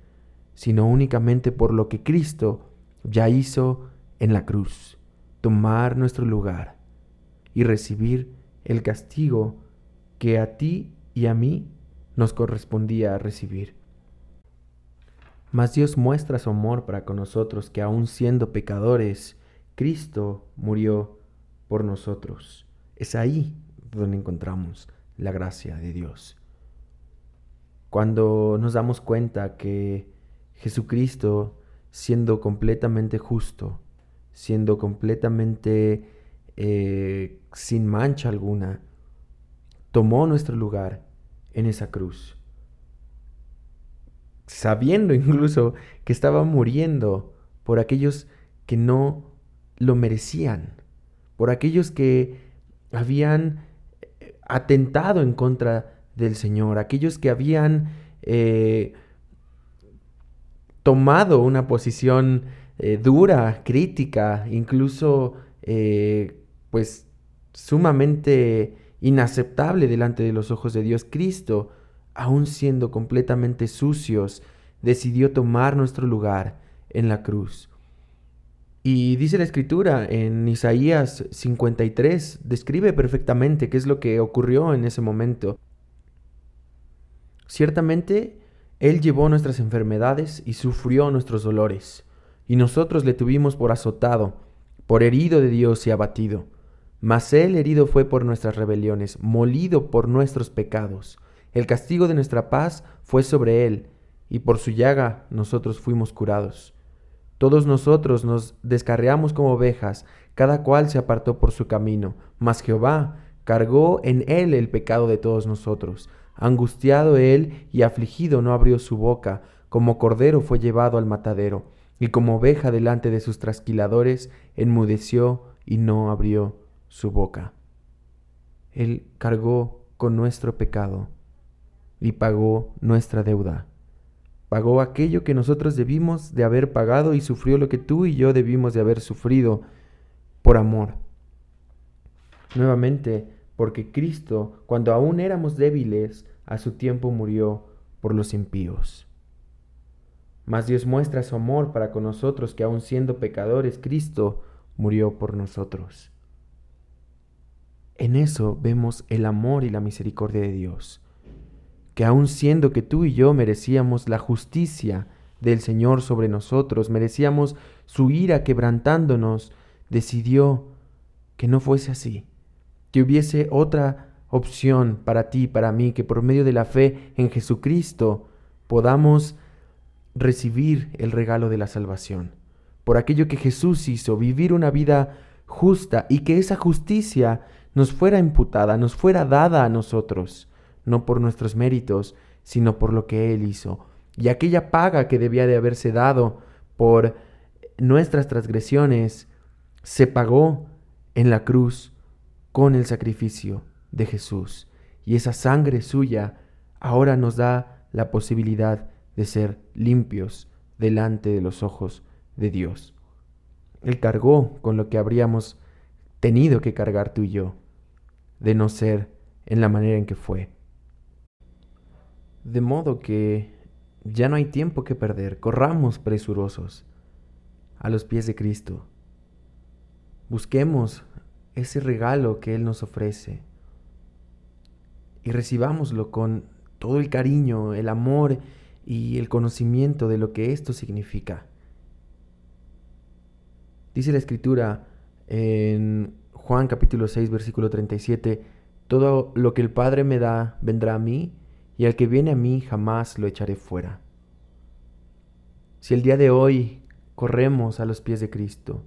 sino 0.54 0.88
únicamente 0.88 1.52
por 1.52 1.74
lo 1.74 1.90
que 1.90 2.04
Cristo 2.04 2.70
ya 3.04 3.28
hizo 3.28 3.90
en 4.20 4.32
la 4.32 4.46
cruz, 4.46 4.98
tomar 5.42 5.98
nuestro 5.98 6.26
lugar 6.26 6.78
y 7.54 7.64
recibir 7.64 8.32
el 8.66 8.84
castigo 8.84 9.56
que 10.20 10.40
a 10.40 10.58
ti 10.58 10.94
y 11.14 11.26
a 11.26 11.34
mí 11.34 11.68
nos 12.16 12.34
correspondía 12.34 13.18
recibir. 13.18 13.76
Mas 15.52 15.74
Dios 15.74 15.98
muestra 15.98 16.40
su 16.40 16.50
amor 16.50 16.86
para 16.86 17.06
con 17.06 17.18
nosotros, 17.18 17.70
que 17.70 17.82
aun 17.82 18.08
siendo 18.08 18.52
pecadores, 18.52 19.38
Cristo 19.76 20.48
murió 20.56 21.20
por 21.68 21.84
nosotros. 21.84 22.66
Es 22.96 23.16
ahí 23.16 23.56
donde 23.92 24.18
encontramos 24.18 24.90
la 25.18 25.32
gracia 25.32 25.76
de 25.76 25.94
Dios. 25.94 26.38
Cuando 27.90 28.58
nos 28.60 28.74
damos 28.74 29.02
cuenta 29.02 29.56
que 29.56 30.12
Jesucristo, 30.56 31.60
siendo 31.92 32.40
completamente 32.40 33.20
justo, 33.20 33.80
siendo 34.32 34.80
completamente 34.80 36.10
eh, 36.56 37.40
sin 37.54 37.88
mancha 37.88 38.30
alguna, 38.30 38.80
tomó 39.92 40.28
nuestro 40.28 40.56
lugar 40.56 41.02
en 41.54 41.66
esa 41.66 41.90
cruz, 41.90 42.38
sabiendo 44.46 45.14
incluso 45.16 45.74
que 46.04 46.14
estaba 46.14 46.44
muriendo 46.44 47.34
por 47.64 47.80
aquellos 47.80 48.28
que 48.68 48.78
no 48.78 49.32
lo 49.78 49.96
merecían, 49.96 50.74
por 51.38 51.50
aquellos 51.50 51.90
que 51.90 52.38
habían 52.92 53.66
eh, 54.20 54.38
atentado 54.48 55.22
en 55.22 55.34
contra 55.34 56.02
del 56.16 56.36
Señor, 56.36 56.78
aquellos 56.78 57.18
que 57.18 57.32
habían 57.32 57.90
eh, 58.22 58.94
tomado 60.84 61.42
una 61.42 61.68
posición 61.68 62.44
dura, 63.02 63.62
crítica, 63.64 64.46
incluso 64.50 65.36
pues 66.74 67.06
sumamente 67.54 68.96
inaceptable 69.00 69.88
delante 69.88 70.24
de 70.24 70.34
los 70.34 70.50
ojos 70.50 70.74
de 70.74 70.82
Dios. 70.82 71.06
Cristo, 71.08 71.70
aun 72.16 72.48
siendo 72.48 72.90
completamente 72.90 73.68
sucios, 73.68 74.42
decidió 74.82 75.34
tomar 75.34 75.78
nuestro 75.78 76.08
lugar 76.08 76.60
en 76.90 77.10
la 77.10 77.22
cruz. 77.22 77.70
Y 78.82 79.18
dice 79.18 79.38
la 79.38 79.44
escritura 79.44 80.04
en 80.10 80.48
Isaías 80.48 81.26
53, 81.30 82.40
describe 82.44 82.92
perfectamente 82.92 83.70
qué 83.70 83.78
es 83.78 83.86
lo 83.86 84.00
que 84.00 84.20
ocurrió 84.20 84.74
en 84.74 84.84
ese 84.84 85.02
momento. 85.02 85.60
Ciertamente, 87.46 88.42
Él 88.80 89.00
llevó 89.00 89.30
nuestras 89.30 89.60
enfermedades 89.60 90.42
y 90.44 90.54
sufrió 90.54 91.12
nuestros 91.12 91.44
dolores, 91.44 92.04
y 92.48 92.56
nosotros 92.56 93.06
le 93.06 93.14
tuvimos 93.14 93.56
por 93.56 93.72
azotado, 93.72 94.42
por 94.88 95.04
herido 95.04 95.40
de 95.40 95.50
Dios 95.50 95.86
y 95.86 95.92
abatido. 95.92 96.52
Mas 97.04 97.34
Él 97.34 97.58
herido 97.58 97.86
fue 97.86 98.06
por 98.06 98.24
nuestras 98.24 98.56
rebeliones, 98.56 99.22
molido 99.22 99.92
por 99.92 100.08
nuestros 100.08 100.50
pecados. 100.50 101.20
El 101.52 101.66
castigo 101.66 102.08
de 102.08 102.14
nuestra 102.14 102.50
paz 102.50 102.86
fue 103.02 103.24
sobre 103.24 103.68
Él, 103.68 103.88
y 104.30 104.40
por 104.40 104.58
su 104.58 104.72
llaga 104.72 105.26
nosotros 105.30 105.82
fuimos 105.82 106.14
curados. 106.14 106.74
Todos 107.40 107.66
nosotros 107.66 108.24
nos 108.24 108.56
descarreamos 108.64 109.34
como 109.34 109.52
ovejas, 109.52 110.06
cada 110.34 110.64
cual 110.64 110.90
se 110.90 110.98
apartó 110.98 111.40
por 111.40 111.52
su 111.52 111.68
camino, 111.68 112.16
mas 112.40 112.62
Jehová 112.62 113.18
cargó 113.44 114.00
en 114.06 114.24
él 114.30 114.54
el 114.54 114.70
pecado 114.70 115.06
de 115.08 115.18
todos 115.18 115.46
nosotros. 115.46 116.10
Angustiado 116.36 117.18
él 117.18 117.68
y 117.74 117.82
afligido 117.82 118.42
no 118.42 118.54
abrió 118.54 118.80
su 118.80 118.96
boca, 118.96 119.42
como 119.68 119.98
cordero 119.98 120.40
fue 120.40 120.58
llevado 120.58 120.98
al 120.98 121.06
matadero, 121.06 121.66
y 122.00 122.08
como 122.08 122.38
oveja 122.38 122.72
delante 122.72 123.12
de 123.12 123.20
sus 123.20 123.40
trasquiladores, 123.40 124.32
enmudeció 124.56 125.44
y 125.66 125.80
no 125.80 126.10
abrió 126.10 126.63
su 126.94 127.12
boca. 127.12 127.54
Él 128.72 129.08
cargó 129.18 129.86
con 129.98 130.16
nuestro 130.16 130.58
pecado 130.58 131.08
y 132.00 132.14
pagó 132.14 132.74
nuestra 132.82 133.24
deuda 133.24 133.66
pagó 134.54 134.82
aquello 134.82 135.24
que 135.24 135.34
nosotros 135.34 135.76
debimos 135.76 136.36
de 136.36 136.44
haber 136.44 136.74
pagado 136.74 137.16
y 137.16 137.22
sufrió 137.22 137.58
lo 137.58 137.70
que 137.70 137.80
tú 137.80 138.06
y 138.06 138.14
yo 138.14 138.34
debimos 138.34 138.76
de 138.76 138.82
haber 138.82 139.02
sufrido 139.02 139.64
por 140.44 140.58
amor. 140.58 140.90
Nuevamente, 142.54 143.28
porque 143.56 143.92
Cristo, 143.92 144.62
cuando 144.68 144.94
aún 144.94 145.20
éramos 145.20 145.58
débiles, 145.58 146.28
a 146.46 146.60
su 146.60 146.74
tiempo 146.74 147.10
murió 147.10 147.66
por 148.00 148.14
los 148.14 148.36
impíos. 148.36 149.08
Mas 150.46 150.68
Dios 150.68 150.86
muestra 150.86 151.24
su 151.24 151.36
amor 151.36 151.72
para 151.72 151.90
con 151.90 152.04
nosotros, 152.04 152.54
que 152.54 152.62
aun 152.62 152.82
siendo 152.82 153.18
pecadores, 153.18 153.80
Cristo 153.82 154.44
murió 154.78 155.18
por 155.18 155.36
nosotros. 155.36 156.13
En 158.04 158.18
eso 158.18 158.60
vemos 158.62 159.06
el 159.08 159.26
amor 159.26 159.64
y 159.64 159.70
la 159.70 159.80
misericordia 159.80 160.42
de 160.42 160.52
Dios 160.52 161.04
que 161.94 162.06
aun 162.06 162.28
siendo 162.28 162.72
que 162.72 162.82
tú 162.82 163.06
y 163.06 163.14
yo 163.14 163.34
merecíamos 163.34 164.10
la 164.10 164.18
justicia 164.18 165.08
del 165.42 165.60
Señor 165.60 166.02
sobre 166.02 166.28
nosotros, 166.28 166.90
merecíamos 166.90 167.56
su 167.86 168.10
ira 168.10 168.44
quebrantándonos, 168.44 169.52
decidió 169.90 170.68
que 171.38 171.48
no 171.48 171.60
fuese 171.60 171.92
así, 171.92 172.26
que 172.92 173.02
hubiese 173.02 173.48
otra 173.52 174.16
opción 174.30 175.00
para 175.04 175.30
ti, 175.30 175.48
para 175.48 175.72
mí, 175.72 175.92
que 175.92 176.04
por 176.04 176.22
medio 176.22 176.44
de 176.44 176.54
la 176.54 176.66
fe 176.66 177.14
en 177.16 177.30
Jesucristo 177.30 178.28
podamos 178.68 179.36
recibir 180.16 180.90
el 180.98 181.12
regalo 181.12 181.50
de 181.50 181.58
la 181.58 181.68
salvación, 181.68 182.32
por 182.84 182.98
aquello 182.98 183.28
que 183.28 183.38
Jesús 183.38 183.88
hizo, 183.88 184.18
vivir 184.18 184.54
una 184.54 184.72
vida 184.72 185.18
justa 185.46 186.08
y 186.10 186.20
que 186.20 186.38
esa 186.38 186.56
justicia 186.56 187.42
nos 187.74 187.92
fuera 187.92 188.20
imputada, 188.20 188.78
nos 188.78 188.96
fuera 188.96 189.26
dada 189.26 189.64
a 189.64 189.70
nosotros 189.70 190.48
no 190.86 191.06
por 191.06 191.22
nuestros 191.22 191.56
méritos, 191.56 192.16
sino 192.44 192.78
por 192.78 192.94
lo 192.94 193.08
que 193.08 193.34
Él 193.34 193.44
hizo. 193.44 193.86
Y 194.16 194.28
aquella 194.28 194.70
paga 194.70 195.08
que 195.08 195.20
debía 195.20 195.48
de 195.48 195.56
haberse 195.56 195.92
dado 195.92 196.40
por 196.78 197.16
nuestras 197.78 198.28
transgresiones, 198.28 199.28
se 199.84 200.08
pagó 200.08 200.68
en 201.16 201.30
la 201.30 201.44
cruz 201.44 201.94
con 202.52 202.76
el 202.76 202.86
sacrificio 202.86 203.64
de 203.92 204.06
Jesús. 204.06 204.68
Y 205.06 205.16
esa 205.16 205.34
sangre 205.34 205.82
suya 205.82 206.38
ahora 206.80 207.18
nos 207.18 207.36
da 207.36 207.86
la 207.92 208.12
posibilidad 208.12 208.90
de 209.16 209.26
ser 209.26 209.60
limpios 209.74 210.50
delante 210.78 211.30
de 211.30 211.42
los 211.42 211.64
ojos 211.64 212.04
de 212.36 212.50
Dios. 212.50 212.94
Él 213.82 214.00
cargó 214.00 214.58
con 214.62 214.78
lo 214.78 214.90
que 214.90 214.98
habríamos 214.98 215.60
tenido 216.20 216.62
que 216.62 216.74
cargar 216.74 217.14
tú 217.14 217.24
y 217.24 217.30
yo, 217.30 217.56
de 218.44 218.54
no 218.54 218.70
ser 218.70 219.10
en 219.46 219.62
la 219.62 219.70
manera 219.70 219.98
en 219.98 220.06
que 220.06 220.16
fue. 220.16 220.50
De 222.44 222.60
modo 222.60 223.00
que 223.00 223.56
ya 224.04 224.28
no 224.28 224.36
hay 224.36 224.46
tiempo 224.46 224.84
que 224.84 224.96
perder, 224.96 225.40
corramos 225.40 225.98
presurosos 225.98 226.86
a 227.80 227.90
los 227.90 228.04
pies 228.04 228.28
de 228.28 228.36
Cristo. 228.36 228.86
Busquemos 230.28 231.04
ese 231.56 231.80
regalo 231.80 232.42
que 232.42 232.54
Él 232.54 232.66
nos 232.66 232.84
ofrece 232.84 233.42
y 235.24 235.32
recibámoslo 235.32 236.12
con 236.12 236.44
todo 236.80 237.00
el 237.00 237.10
cariño, 237.10 237.74
el 237.74 237.88
amor 237.88 238.40
y 238.86 239.20
el 239.20 239.30
conocimiento 239.30 240.10
de 240.10 240.18
lo 240.18 240.34
que 240.34 240.52
esto 240.52 240.74
significa. 240.74 241.46
Dice 243.96 244.12
la 244.12 244.18
escritura 244.18 244.86
en 245.28 246.23
Juan 246.46 246.68
capítulo 246.68 247.08
6 247.08 247.30
versículo 247.30 247.70
37, 247.70 248.44
todo 248.90 249.32
lo 249.34 249.54
que 249.54 249.62
el 249.62 249.72
Padre 249.72 250.04
me 250.04 250.20
da 250.20 250.58
vendrá 250.60 250.96
a 250.96 251.00
mí 251.00 251.32
y 251.78 251.86
al 251.86 251.96
que 251.96 252.06
viene 252.06 252.32
a 252.32 252.36
mí 252.36 252.60
jamás 252.60 253.18
lo 253.18 253.28
echaré 253.28 253.56
fuera. 253.56 254.02
Si 255.80 255.94
el 255.94 256.02
día 256.02 256.18
de 256.18 256.32
hoy 256.32 256.84
corremos 257.16 257.80
a 257.80 257.86
los 257.86 258.02
pies 258.02 258.20
de 258.20 258.30
Cristo, 258.30 258.84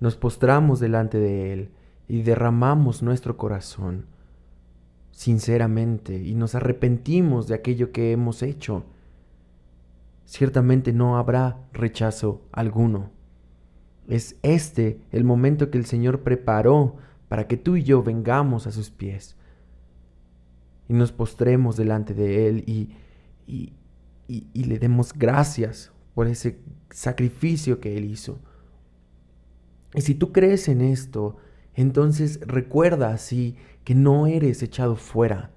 nos 0.00 0.16
postramos 0.16 0.80
delante 0.80 1.18
de 1.18 1.52
Él 1.52 1.70
y 2.08 2.22
derramamos 2.22 3.04
nuestro 3.04 3.36
corazón 3.36 4.06
sinceramente 5.12 6.16
y 6.16 6.34
nos 6.34 6.56
arrepentimos 6.56 7.46
de 7.46 7.54
aquello 7.54 7.92
que 7.92 8.10
hemos 8.10 8.42
hecho, 8.42 8.82
ciertamente 10.24 10.92
no 10.92 11.18
habrá 11.18 11.68
rechazo 11.72 12.42
alguno. 12.50 13.16
Es 14.08 14.36
este 14.42 15.00
el 15.12 15.22
momento 15.22 15.70
que 15.70 15.78
el 15.78 15.84
Señor 15.84 16.22
preparó 16.22 16.96
para 17.28 17.46
que 17.46 17.56
tú 17.56 17.76
y 17.76 17.84
yo 17.84 18.02
vengamos 18.02 18.66
a 18.66 18.72
sus 18.72 18.90
pies 18.90 19.36
y 20.88 20.94
nos 20.94 21.12
postremos 21.12 21.76
delante 21.76 22.14
de 22.14 22.48
Él 22.48 22.64
y, 22.66 22.90
y, 23.46 24.64
le 24.64 24.78
demos 24.78 25.12
gracias 25.12 25.92
por 26.14 26.26
ese 26.26 26.58
sacrificio 26.90 27.80
que 27.80 27.96
Él 27.96 28.06
hizo. 28.06 28.40
Y 29.94 30.00
si 30.00 30.14
tú 30.14 30.32
crees 30.32 30.68
en 30.68 30.80
esto, 30.80 31.36
entonces 31.74 32.40
recuerda 32.46 33.12
así 33.12 33.56
que 33.84 33.94
no 33.94 34.26
eres 34.26 34.62
echado 34.62 34.96
fuera, 34.96 35.52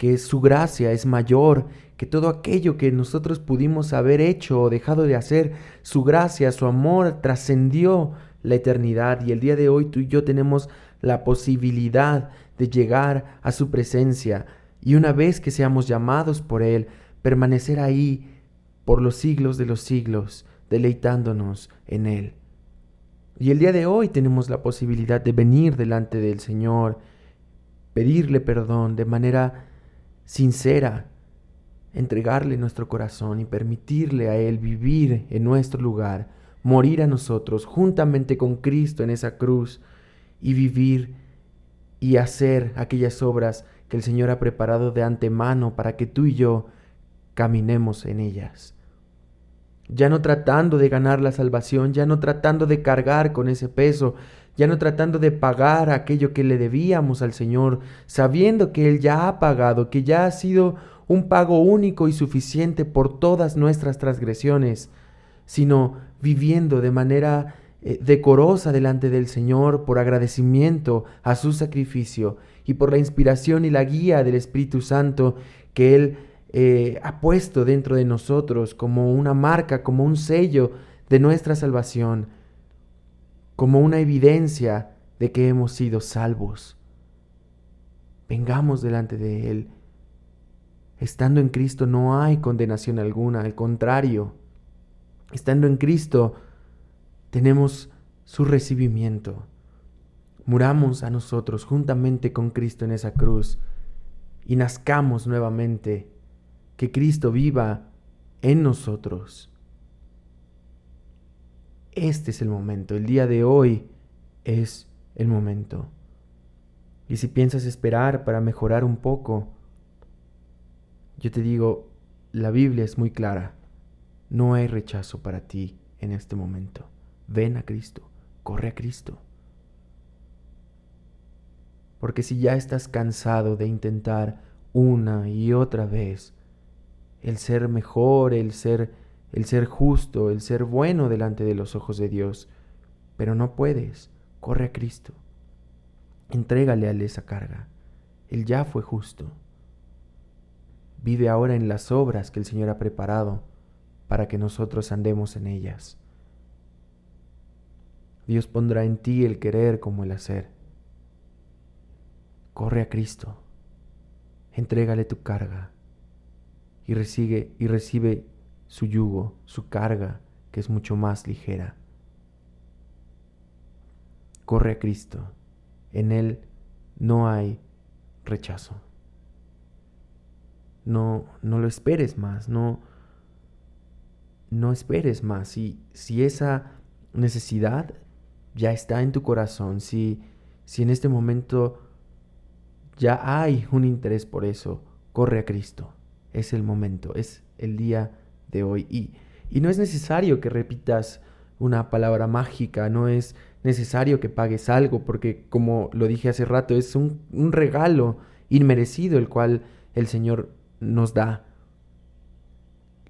que 0.00 0.16
su 0.16 0.40
gracia 0.40 0.92
es 0.92 1.04
mayor 1.04 1.66
que 1.98 2.06
todo 2.06 2.30
aquello 2.30 2.78
que 2.78 2.90
nosotros 2.90 3.38
pudimos 3.38 3.92
haber 3.92 4.22
hecho 4.22 4.62
o 4.62 4.70
dejado 4.70 5.02
de 5.02 5.14
hacer. 5.14 5.52
Su 5.82 6.04
gracia, 6.04 6.52
su 6.52 6.64
amor 6.64 7.20
trascendió 7.20 8.12
la 8.42 8.54
eternidad 8.54 9.22
y 9.26 9.32
el 9.32 9.40
día 9.40 9.56
de 9.56 9.68
hoy 9.68 9.84
tú 9.90 10.00
y 10.00 10.06
yo 10.06 10.24
tenemos 10.24 10.70
la 11.02 11.22
posibilidad 11.22 12.30
de 12.56 12.70
llegar 12.70 13.38
a 13.42 13.52
su 13.52 13.70
presencia 13.70 14.46
y 14.80 14.94
una 14.94 15.12
vez 15.12 15.38
que 15.38 15.50
seamos 15.50 15.86
llamados 15.86 16.40
por 16.40 16.62
Él, 16.62 16.86
permanecer 17.20 17.78
ahí 17.78 18.26
por 18.86 19.02
los 19.02 19.16
siglos 19.16 19.58
de 19.58 19.66
los 19.66 19.82
siglos, 19.82 20.46
deleitándonos 20.70 21.68
en 21.86 22.06
Él. 22.06 22.32
Y 23.38 23.50
el 23.50 23.58
día 23.58 23.72
de 23.72 23.84
hoy 23.84 24.08
tenemos 24.08 24.48
la 24.48 24.62
posibilidad 24.62 25.20
de 25.20 25.32
venir 25.32 25.76
delante 25.76 26.22
del 26.22 26.40
Señor, 26.40 27.00
pedirle 27.92 28.40
perdón 28.40 28.96
de 28.96 29.04
manera 29.04 29.66
sincera, 30.30 31.06
entregarle 31.92 32.56
nuestro 32.56 32.86
corazón 32.88 33.40
y 33.40 33.44
permitirle 33.46 34.28
a 34.28 34.36
Él 34.36 34.58
vivir 34.58 35.26
en 35.28 35.42
nuestro 35.42 35.80
lugar, 35.80 36.28
morir 36.62 37.02
a 37.02 37.08
nosotros 37.08 37.66
juntamente 37.66 38.38
con 38.38 38.54
Cristo 38.54 39.02
en 39.02 39.10
esa 39.10 39.38
cruz 39.38 39.80
y 40.40 40.54
vivir 40.54 41.16
y 41.98 42.16
hacer 42.16 42.72
aquellas 42.76 43.24
obras 43.24 43.64
que 43.88 43.96
el 43.96 44.04
Señor 44.04 44.30
ha 44.30 44.38
preparado 44.38 44.92
de 44.92 45.02
antemano 45.02 45.74
para 45.74 45.96
que 45.96 46.06
tú 46.06 46.26
y 46.26 46.34
yo 46.36 46.68
caminemos 47.34 48.06
en 48.06 48.20
ellas. 48.20 48.76
Ya 49.88 50.08
no 50.08 50.22
tratando 50.22 50.78
de 50.78 50.88
ganar 50.88 51.20
la 51.20 51.32
salvación, 51.32 51.92
ya 51.92 52.06
no 52.06 52.20
tratando 52.20 52.66
de 52.66 52.82
cargar 52.82 53.32
con 53.32 53.48
ese 53.48 53.68
peso, 53.68 54.14
ya 54.60 54.66
no 54.66 54.76
tratando 54.76 55.18
de 55.18 55.30
pagar 55.30 55.88
aquello 55.88 56.34
que 56.34 56.44
le 56.44 56.58
debíamos 56.58 57.22
al 57.22 57.32
Señor, 57.32 57.80
sabiendo 58.04 58.72
que 58.72 58.90
Él 58.90 59.00
ya 59.00 59.26
ha 59.26 59.38
pagado, 59.40 59.88
que 59.88 60.04
ya 60.04 60.26
ha 60.26 60.30
sido 60.30 60.74
un 61.08 61.30
pago 61.30 61.60
único 61.60 62.08
y 62.08 62.12
suficiente 62.12 62.84
por 62.84 63.18
todas 63.18 63.56
nuestras 63.56 63.96
transgresiones, 63.96 64.90
sino 65.46 65.94
viviendo 66.20 66.82
de 66.82 66.90
manera 66.90 67.54
eh, 67.80 67.98
decorosa 68.02 68.70
delante 68.70 69.08
del 69.08 69.28
Señor 69.28 69.86
por 69.86 69.98
agradecimiento 69.98 71.04
a 71.22 71.36
su 71.36 71.54
sacrificio 71.54 72.36
y 72.66 72.74
por 72.74 72.90
la 72.90 72.98
inspiración 72.98 73.64
y 73.64 73.70
la 73.70 73.84
guía 73.84 74.22
del 74.24 74.34
Espíritu 74.34 74.82
Santo 74.82 75.36
que 75.72 75.94
Él 75.94 76.18
eh, 76.52 77.00
ha 77.02 77.22
puesto 77.22 77.64
dentro 77.64 77.96
de 77.96 78.04
nosotros 78.04 78.74
como 78.74 79.14
una 79.14 79.32
marca, 79.32 79.82
como 79.82 80.04
un 80.04 80.18
sello 80.18 80.72
de 81.08 81.18
nuestra 81.18 81.56
salvación, 81.56 82.26
como 83.60 83.80
una 83.80 83.98
evidencia 83.98 84.96
de 85.18 85.32
que 85.32 85.46
hemos 85.48 85.72
sido 85.72 86.00
salvos. 86.00 86.78
Vengamos 88.26 88.80
delante 88.80 89.18
de 89.18 89.50
Él 89.50 89.68
Estando 91.00 91.40
en 91.40 91.50
Cristo 91.50 91.86
no 91.86 92.22
hay 92.22 92.38
condenación 92.38 92.98
alguna, 92.98 93.40
al 93.40 93.54
contrario, 93.54 94.34
estando 95.30 95.66
en 95.66 95.76
Cristo 95.78 96.34
tenemos 97.30 97.90
su 98.24 98.46
recibimiento. 98.46 99.44
Muramos 100.46 101.02
a 101.02 101.10
nosotros 101.10 101.64
juntamente 101.64 102.32
con 102.32 102.48
Cristo 102.50 102.86
en 102.86 102.92
esa 102.92 103.12
cruz 103.12 103.58
y 104.44 104.56
nazcamos 104.56 105.26
nuevamente, 105.26 106.10
que 106.76 106.90
Cristo 106.92 107.30
viva 107.30 107.90
en 108.40 108.62
nosotros. 108.62 109.50
Este 111.92 112.30
es 112.30 112.40
el 112.40 112.48
momento, 112.48 112.94
el 112.94 113.06
día 113.06 113.26
de 113.26 113.44
hoy 113.44 113.86
es 114.44 114.88
el 115.16 115.28
momento. 115.28 115.88
Y 117.08 117.16
si 117.16 117.26
piensas 117.26 117.64
esperar 117.64 118.24
para 118.24 118.40
mejorar 118.40 118.84
un 118.84 118.96
poco, 118.96 119.48
yo 121.18 121.30
te 121.30 121.42
digo, 121.42 121.90
la 122.32 122.50
Biblia 122.52 122.84
es 122.84 122.96
muy 122.98 123.10
clara. 123.10 123.54
No 124.28 124.54
hay 124.54 124.68
rechazo 124.68 125.20
para 125.20 125.40
ti 125.40 125.76
en 125.98 126.12
este 126.12 126.36
momento. 126.36 126.88
Ven 127.26 127.56
a 127.56 127.64
Cristo, 127.64 128.08
corre 128.44 128.68
a 128.68 128.74
Cristo. 128.74 129.18
Porque 131.98 132.22
si 132.22 132.38
ya 132.38 132.54
estás 132.54 132.86
cansado 132.86 133.56
de 133.56 133.66
intentar 133.66 134.40
una 134.72 135.28
y 135.28 135.52
otra 135.52 135.86
vez 135.86 136.32
el 137.22 137.36
ser 137.36 137.68
mejor, 137.68 138.32
el 138.32 138.52
ser 138.52 138.92
el 139.32 139.44
ser 139.44 139.64
justo, 139.64 140.30
el 140.30 140.40
ser 140.40 140.64
bueno 140.64 141.08
delante 141.08 141.44
de 141.44 141.54
los 141.54 141.76
ojos 141.76 141.96
de 141.98 142.08
Dios, 142.08 142.48
pero 143.16 143.34
no 143.34 143.54
puedes, 143.54 144.10
corre 144.40 144.66
a 144.66 144.72
Cristo. 144.72 145.12
Entrégale 146.30 146.86
a 146.86 146.90
él 146.90 147.02
esa 147.02 147.22
carga. 147.22 147.68
Él 148.28 148.44
ya 148.44 148.64
fue 148.64 148.82
justo 148.82 149.30
vive 151.02 151.28
ahora 151.28 151.54
en 151.54 151.68
las 151.68 151.92
obras 151.92 152.30
que 152.30 152.40
el 152.40 152.46
Señor 152.46 152.68
ha 152.68 152.78
preparado 152.78 153.42
para 154.08 154.28
que 154.28 154.38
nosotros 154.38 154.92
andemos 154.92 155.36
en 155.36 155.46
ellas. 155.46 155.98
Dios 158.26 158.46
pondrá 158.46 158.84
en 158.84 158.98
ti 158.98 159.24
el 159.24 159.38
querer 159.38 159.80
como 159.80 160.04
el 160.04 160.12
hacer. 160.12 160.50
Corre 162.54 162.82
a 162.82 162.88
Cristo, 162.88 163.38
entrégale 164.52 165.04
tu 165.04 165.22
carga 165.22 165.70
y 166.86 166.94
recibe, 166.94 167.52
y 167.58 167.66
recibe 167.66 168.26
su 168.70 168.86
yugo, 168.86 169.36
su 169.44 169.68
carga, 169.68 170.20
que 170.50 170.60
es 170.60 170.70
mucho 170.70 170.96
más 170.96 171.26
ligera. 171.26 171.76
Corre 174.46 174.72
a 174.72 174.78
Cristo, 174.78 175.30
en 175.92 176.10
Él 176.10 176.40
no 176.98 177.28
hay 177.28 177.60
rechazo 178.24 178.80
no, 180.84 181.26
no 181.42 181.58
lo 181.58 181.68
esperes 181.68 182.18
más, 182.18 182.48
no, 182.48 182.80
no 184.50 184.72
esperes 184.72 185.22
más. 185.22 185.48
Si, 185.48 185.80
si 185.92 186.24
esa 186.24 186.72
necesidad 187.12 187.94
ya 188.54 188.72
está 188.72 189.02
en 189.02 189.12
tu 189.12 189.22
corazón, 189.22 189.80
si, 189.80 190.20
si 190.64 190.82
en 190.82 190.90
este 190.90 191.08
momento 191.08 191.80
ya 192.96 193.20
hay 193.40 193.66
un 193.70 193.84
interés 193.84 194.26
por 194.26 194.44
eso, 194.44 194.82
corre 195.12 195.38
a 195.38 195.44
Cristo. 195.44 195.94
Es 196.32 196.52
el 196.52 196.62
momento, 196.62 197.14
es 197.14 197.42
el 197.58 197.76
día 197.76 198.12
de 198.50 198.62
hoy. 198.62 198.86
Y, 198.90 199.10
y 199.50 199.60
no 199.60 199.68
es 199.68 199.78
necesario 199.78 200.40
que 200.40 200.48
repitas 200.48 201.20
una 201.58 201.90
palabra 201.90 202.26
mágica, 202.26 202.88
no 202.88 203.08
es 203.08 203.36
necesario 203.62 204.20
que 204.20 204.28
pagues 204.28 204.68
algo, 204.68 205.04
porque 205.04 205.44
como 205.50 205.90
lo 205.92 206.06
dije 206.06 206.28
hace 206.28 206.44
rato, 206.44 206.74
es 206.74 206.96
un, 206.96 207.20
un 207.32 207.52
regalo 207.52 208.18
inmerecido 208.48 209.18
el 209.18 209.28
cual 209.28 209.62
el 209.94 210.06
Señor 210.06 210.50
nos 210.80 211.14
da. 211.14 211.44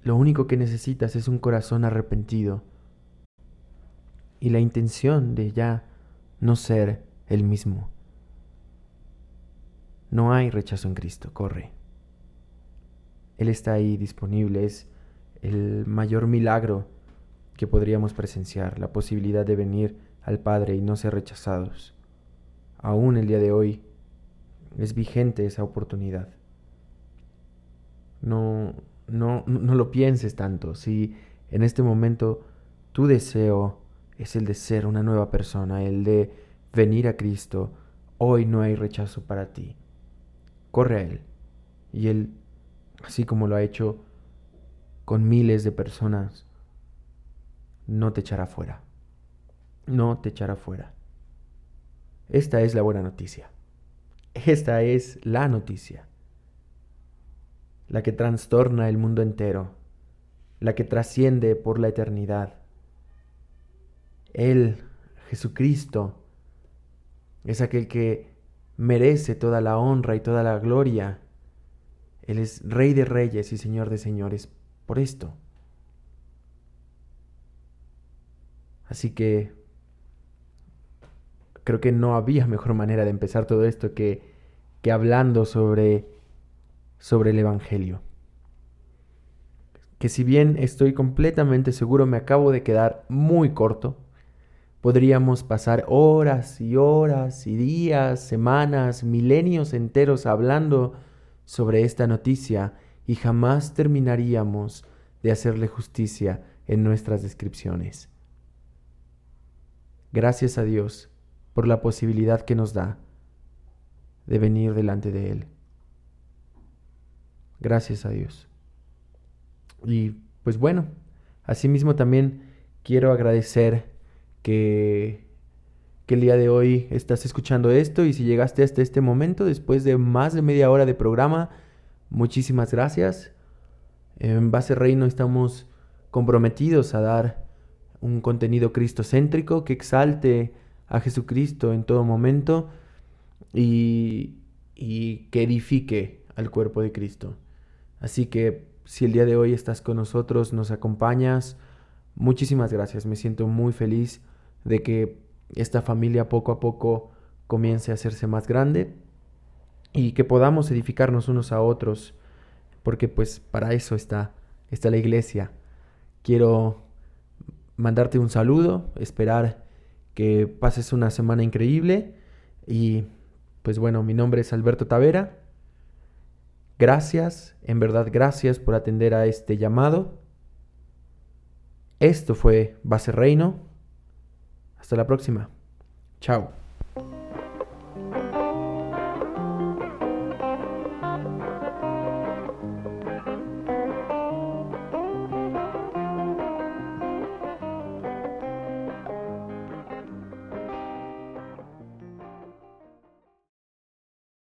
Lo 0.03 0.15
único 0.15 0.47
que 0.47 0.57
necesitas 0.57 1.15
es 1.15 1.27
un 1.27 1.37
corazón 1.37 1.85
arrepentido 1.85 2.63
y 4.39 4.49
la 4.49 4.59
intención 4.59 5.35
de 5.35 5.51
ya 5.51 5.85
no 6.39 6.55
ser 6.55 7.03
el 7.27 7.43
mismo. 7.43 7.89
No 10.09 10.33
hay 10.33 10.49
rechazo 10.49 10.89
en 10.89 10.95
Cristo, 10.95 11.29
corre. 11.31 11.71
Él 13.37 13.47
está 13.47 13.73
ahí 13.73 13.95
disponible, 13.95 14.65
es 14.65 14.87
el 15.41 15.85
mayor 15.85 16.27
milagro 16.27 16.87
que 17.57 17.67
podríamos 17.67 18.13
presenciar, 18.13 18.79
la 18.79 18.91
posibilidad 18.91 19.45
de 19.45 19.55
venir 19.55 19.97
al 20.23 20.39
Padre 20.39 20.75
y 20.75 20.81
no 20.81 20.95
ser 20.95 21.13
rechazados. 21.13 21.93
Aún 22.77 23.17
el 23.17 23.27
día 23.27 23.39
de 23.39 23.51
hoy 23.51 23.81
es 24.77 24.93
vigente 24.93 25.45
esa 25.45 25.63
oportunidad. 25.63 26.29
No, 28.21 28.73
no, 29.07 29.43
no 29.47 29.75
lo 29.75 29.91
pienses 29.91 30.35
tanto. 30.35 30.75
Si 30.75 31.15
en 31.49 31.63
este 31.63 31.83
momento 31.83 32.41
tu 32.91 33.07
deseo 33.07 33.79
es 34.17 34.35
el 34.35 34.45
de 34.45 34.53
ser 34.53 34.85
una 34.85 35.03
nueva 35.03 35.31
persona, 35.31 35.83
el 35.83 36.03
de 36.03 36.31
venir 36.73 37.07
a 37.07 37.17
Cristo, 37.17 37.71
hoy 38.17 38.45
no 38.45 38.61
hay 38.61 38.75
rechazo 38.75 39.21
para 39.21 39.53
ti. 39.53 39.75
Corre 40.71 40.97
a 40.97 41.01
Él. 41.01 41.21
Y 41.91 42.07
Él, 42.07 42.31
así 43.03 43.25
como 43.25 43.47
lo 43.47 43.55
ha 43.55 43.63
hecho 43.63 43.97
con 45.11 45.27
miles 45.27 45.65
de 45.65 45.73
personas, 45.73 46.45
no 47.85 48.13
te 48.13 48.21
echará 48.21 48.47
fuera. 48.47 48.79
No 49.85 50.19
te 50.19 50.29
echará 50.29 50.55
fuera. 50.55 50.93
Esta 52.29 52.61
es 52.61 52.75
la 52.75 52.81
buena 52.81 53.01
noticia. 53.01 53.49
Esta 54.33 54.83
es 54.83 55.19
la 55.25 55.49
noticia 55.49 56.07
la 57.89 58.03
que 58.03 58.13
trastorna 58.13 58.87
el 58.87 58.97
mundo 58.97 59.21
entero, 59.21 59.71
la 60.61 60.75
que 60.75 60.85
trasciende 60.85 61.57
por 61.57 61.77
la 61.77 61.89
eternidad. 61.89 62.53
Él, 64.31 64.77
Jesucristo, 65.27 66.23
es 67.43 67.59
aquel 67.59 67.89
que 67.89 68.33
merece 68.77 69.35
toda 69.35 69.59
la 69.59 69.77
honra 69.77 70.15
y 70.15 70.21
toda 70.21 70.41
la 70.41 70.57
gloria. 70.59 71.19
Él 72.21 72.39
es 72.39 72.61
Rey 72.63 72.93
de 72.93 73.03
Reyes 73.03 73.51
y 73.51 73.57
Señor 73.57 73.89
de 73.89 73.97
Señores 73.97 74.47
por 74.91 74.99
esto. 74.99 75.31
Así 78.87 79.11
que 79.11 79.53
creo 81.63 81.79
que 81.79 81.93
no 81.93 82.17
había 82.17 82.45
mejor 82.45 82.73
manera 82.73 83.05
de 83.05 83.09
empezar 83.09 83.45
todo 83.45 83.63
esto 83.63 83.93
que, 83.93 84.21
que 84.81 84.91
hablando 84.91 85.45
sobre, 85.45 86.09
sobre 86.99 87.29
el 87.29 87.39
Evangelio. 87.39 88.01
Que 89.97 90.09
si 90.09 90.25
bien 90.25 90.57
estoy 90.59 90.93
completamente 90.93 91.71
seguro 91.71 92.05
me 92.05 92.17
acabo 92.17 92.51
de 92.51 92.61
quedar 92.61 93.05
muy 93.07 93.51
corto, 93.51 93.95
podríamos 94.81 95.45
pasar 95.45 95.85
horas 95.87 96.59
y 96.59 96.75
horas 96.75 97.47
y 97.47 97.55
días, 97.55 98.19
semanas, 98.19 99.05
milenios 99.05 99.71
enteros 99.71 100.25
hablando 100.25 100.95
sobre 101.45 101.83
esta 101.83 102.07
noticia 102.07 102.73
y 103.07 103.15
jamás 103.15 103.73
terminaríamos 103.73 104.85
de 105.23 105.31
hacerle 105.31 105.67
justicia 105.67 106.43
en 106.67 106.83
nuestras 106.83 107.21
descripciones. 107.21 108.09
Gracias 110.11 110.57
a 110.57 110.63
Dios 110.63 111.09
por 111.53 111.67
la 111.67 111.81
posibilidad 111.81 112.41
que 112.41 112.55
nos 112.55 112.73
da 112.73 112.97
de 114.25 114.39
venir 114.39 114.73
delante 114.73 115.11
de 115.11 115.31
Él. 115.31 115.45
Gracias 117.59 118.05
a 118.05 118.09
Dios. 118.09 118.47
Y 119.85 120.15
pues 120.43 120.57
bueno, 120.57 120.87
asimismo 121.43 121.95
también 121.95 122.43
quiero 122.83 123.11
agradecer 123.11 123.85
que, 124.41 125.27
que 126.05 126.15
el 126.15 126.21
día 126.21 126.35
de 126.35 126.49
hoy 126.49 126.87
estás 126.91 127.25
escuchando 127.25 127.71
esto 127.71 128.05
y 128.05 128.13
si 128.13 128.23
llegaste 128.23 128.63
hasta 128.63 128.81
este 128.81 129.01
momento, 129.01 129.45
después 129.45 129.83
de 129.83 129.97
más 129.97 130.33
de 130.33 130.41
media 130.41 130.71
hora 130.71 130.85
de 130.85 130.93
programa, 130.93 131.49
muchísimas 132.11 132.71
gracias. 132.71 133.31
En 134.19 134.51
Base 134.51 134.75
Reino 134.75 135.07
estamos 135.07 135.65
comprometidos 136.11 136.93
a 136.93 137.01
dar 137.01 137.47
un 138.01 138.21
contenido 138.21 138.71
cristocéntrico 138.73 139.63
que 139.63 139.73
exalte 139.73 140.53
a 140.87 140.99
Jesucristo 140.99 141.73
en 141.73 141.83
todo 141.83 142.03
momento 142.03 142.69
y, 143.53 144.35
y 144.75 145.29
que 145.31 145.43
edifique 145.43 146.23
al 146.35 146.51
cuerpo 146.51 146.81
de 146.81 146.91
Cristo. 146.91 147.35
Así 147.99 148.27
que 148.27 148.67
si 148.85 149.05
el 149.05 149.13
día 149.13 149.25
de 149.25 149.35
hoy 149.35 149.53
estás 149.53 149.81
con 149.81 149.97
nosotros, 149.97 150.53
nos 150.53 150.69
acompañas, 150.69 151.57
muchísimas 152.15 152.73
gracias. 152.73 153.05
Me 153.05 153.15
siento 153.15 153.47
muy 153.47 153.73
feliz 153.73 154.21
de 154.65 154.83
que 154.83 155.17
esta 155.55 155.81
familia 155.81 156.29
poco 156.29 156.51
a 156.51 156.59
poco 156.59 157.11
comience 157.47 157.91
a 157.91 157.95
hacerse 157.95 158.27
más 158.27 158.47
grande 158.47 158.93
y 159.93 160.13
que 160.13 160.23
podamos 160.23 160.71
edificarnos 160.71 161.27
unos 161.27 161.51
a 161.51 161.61
otros, 161.61 162.13
porque 162.83 163.07
pues 163.07 163.39
para 163.39 163.73
eso 163.73 163.95
está, 163.95 164.31
está 164.69 164.89
la 164.89 164.97
iglesia. 164.97 165.51
Quiero 166.23 166.83
mandarte 167.77 168.19
un 168.19 168.29
saludo, 168.29 168.91
esperar 168.95 169.65
que 170.13 170.47
pases 170.47 170.93
una 170.93 171.09
semana 171.09 171.43
increíble 171.43 172.15
y 172.67 173.05
pues 173.63 173.79
bueno, 173.79 174.03
mi 174.03 174.13
nombre 174.13 174.41
es 174.41 174.53
Alberto 174.53 174.87
Tavera. 174.87 175.37
Gracias, 176.79 177.55
en 177.63 177.79
verdad 177.79 178.07
gracias 178.11 178.59
por 178.59 178.75
atender 178.75 179.13
a 179.13 179.25
este 179.25 179.57
llamado. 179.57 180.19
Esto 181.99 182.33
fue 182.33 182.77
Base 182.83 183.11
Reino. 183.11 183.59
Hasta 184.79 184.95
la 184.95 185.05
próxima. 185.05 185.49
Chao. 186.19 186.60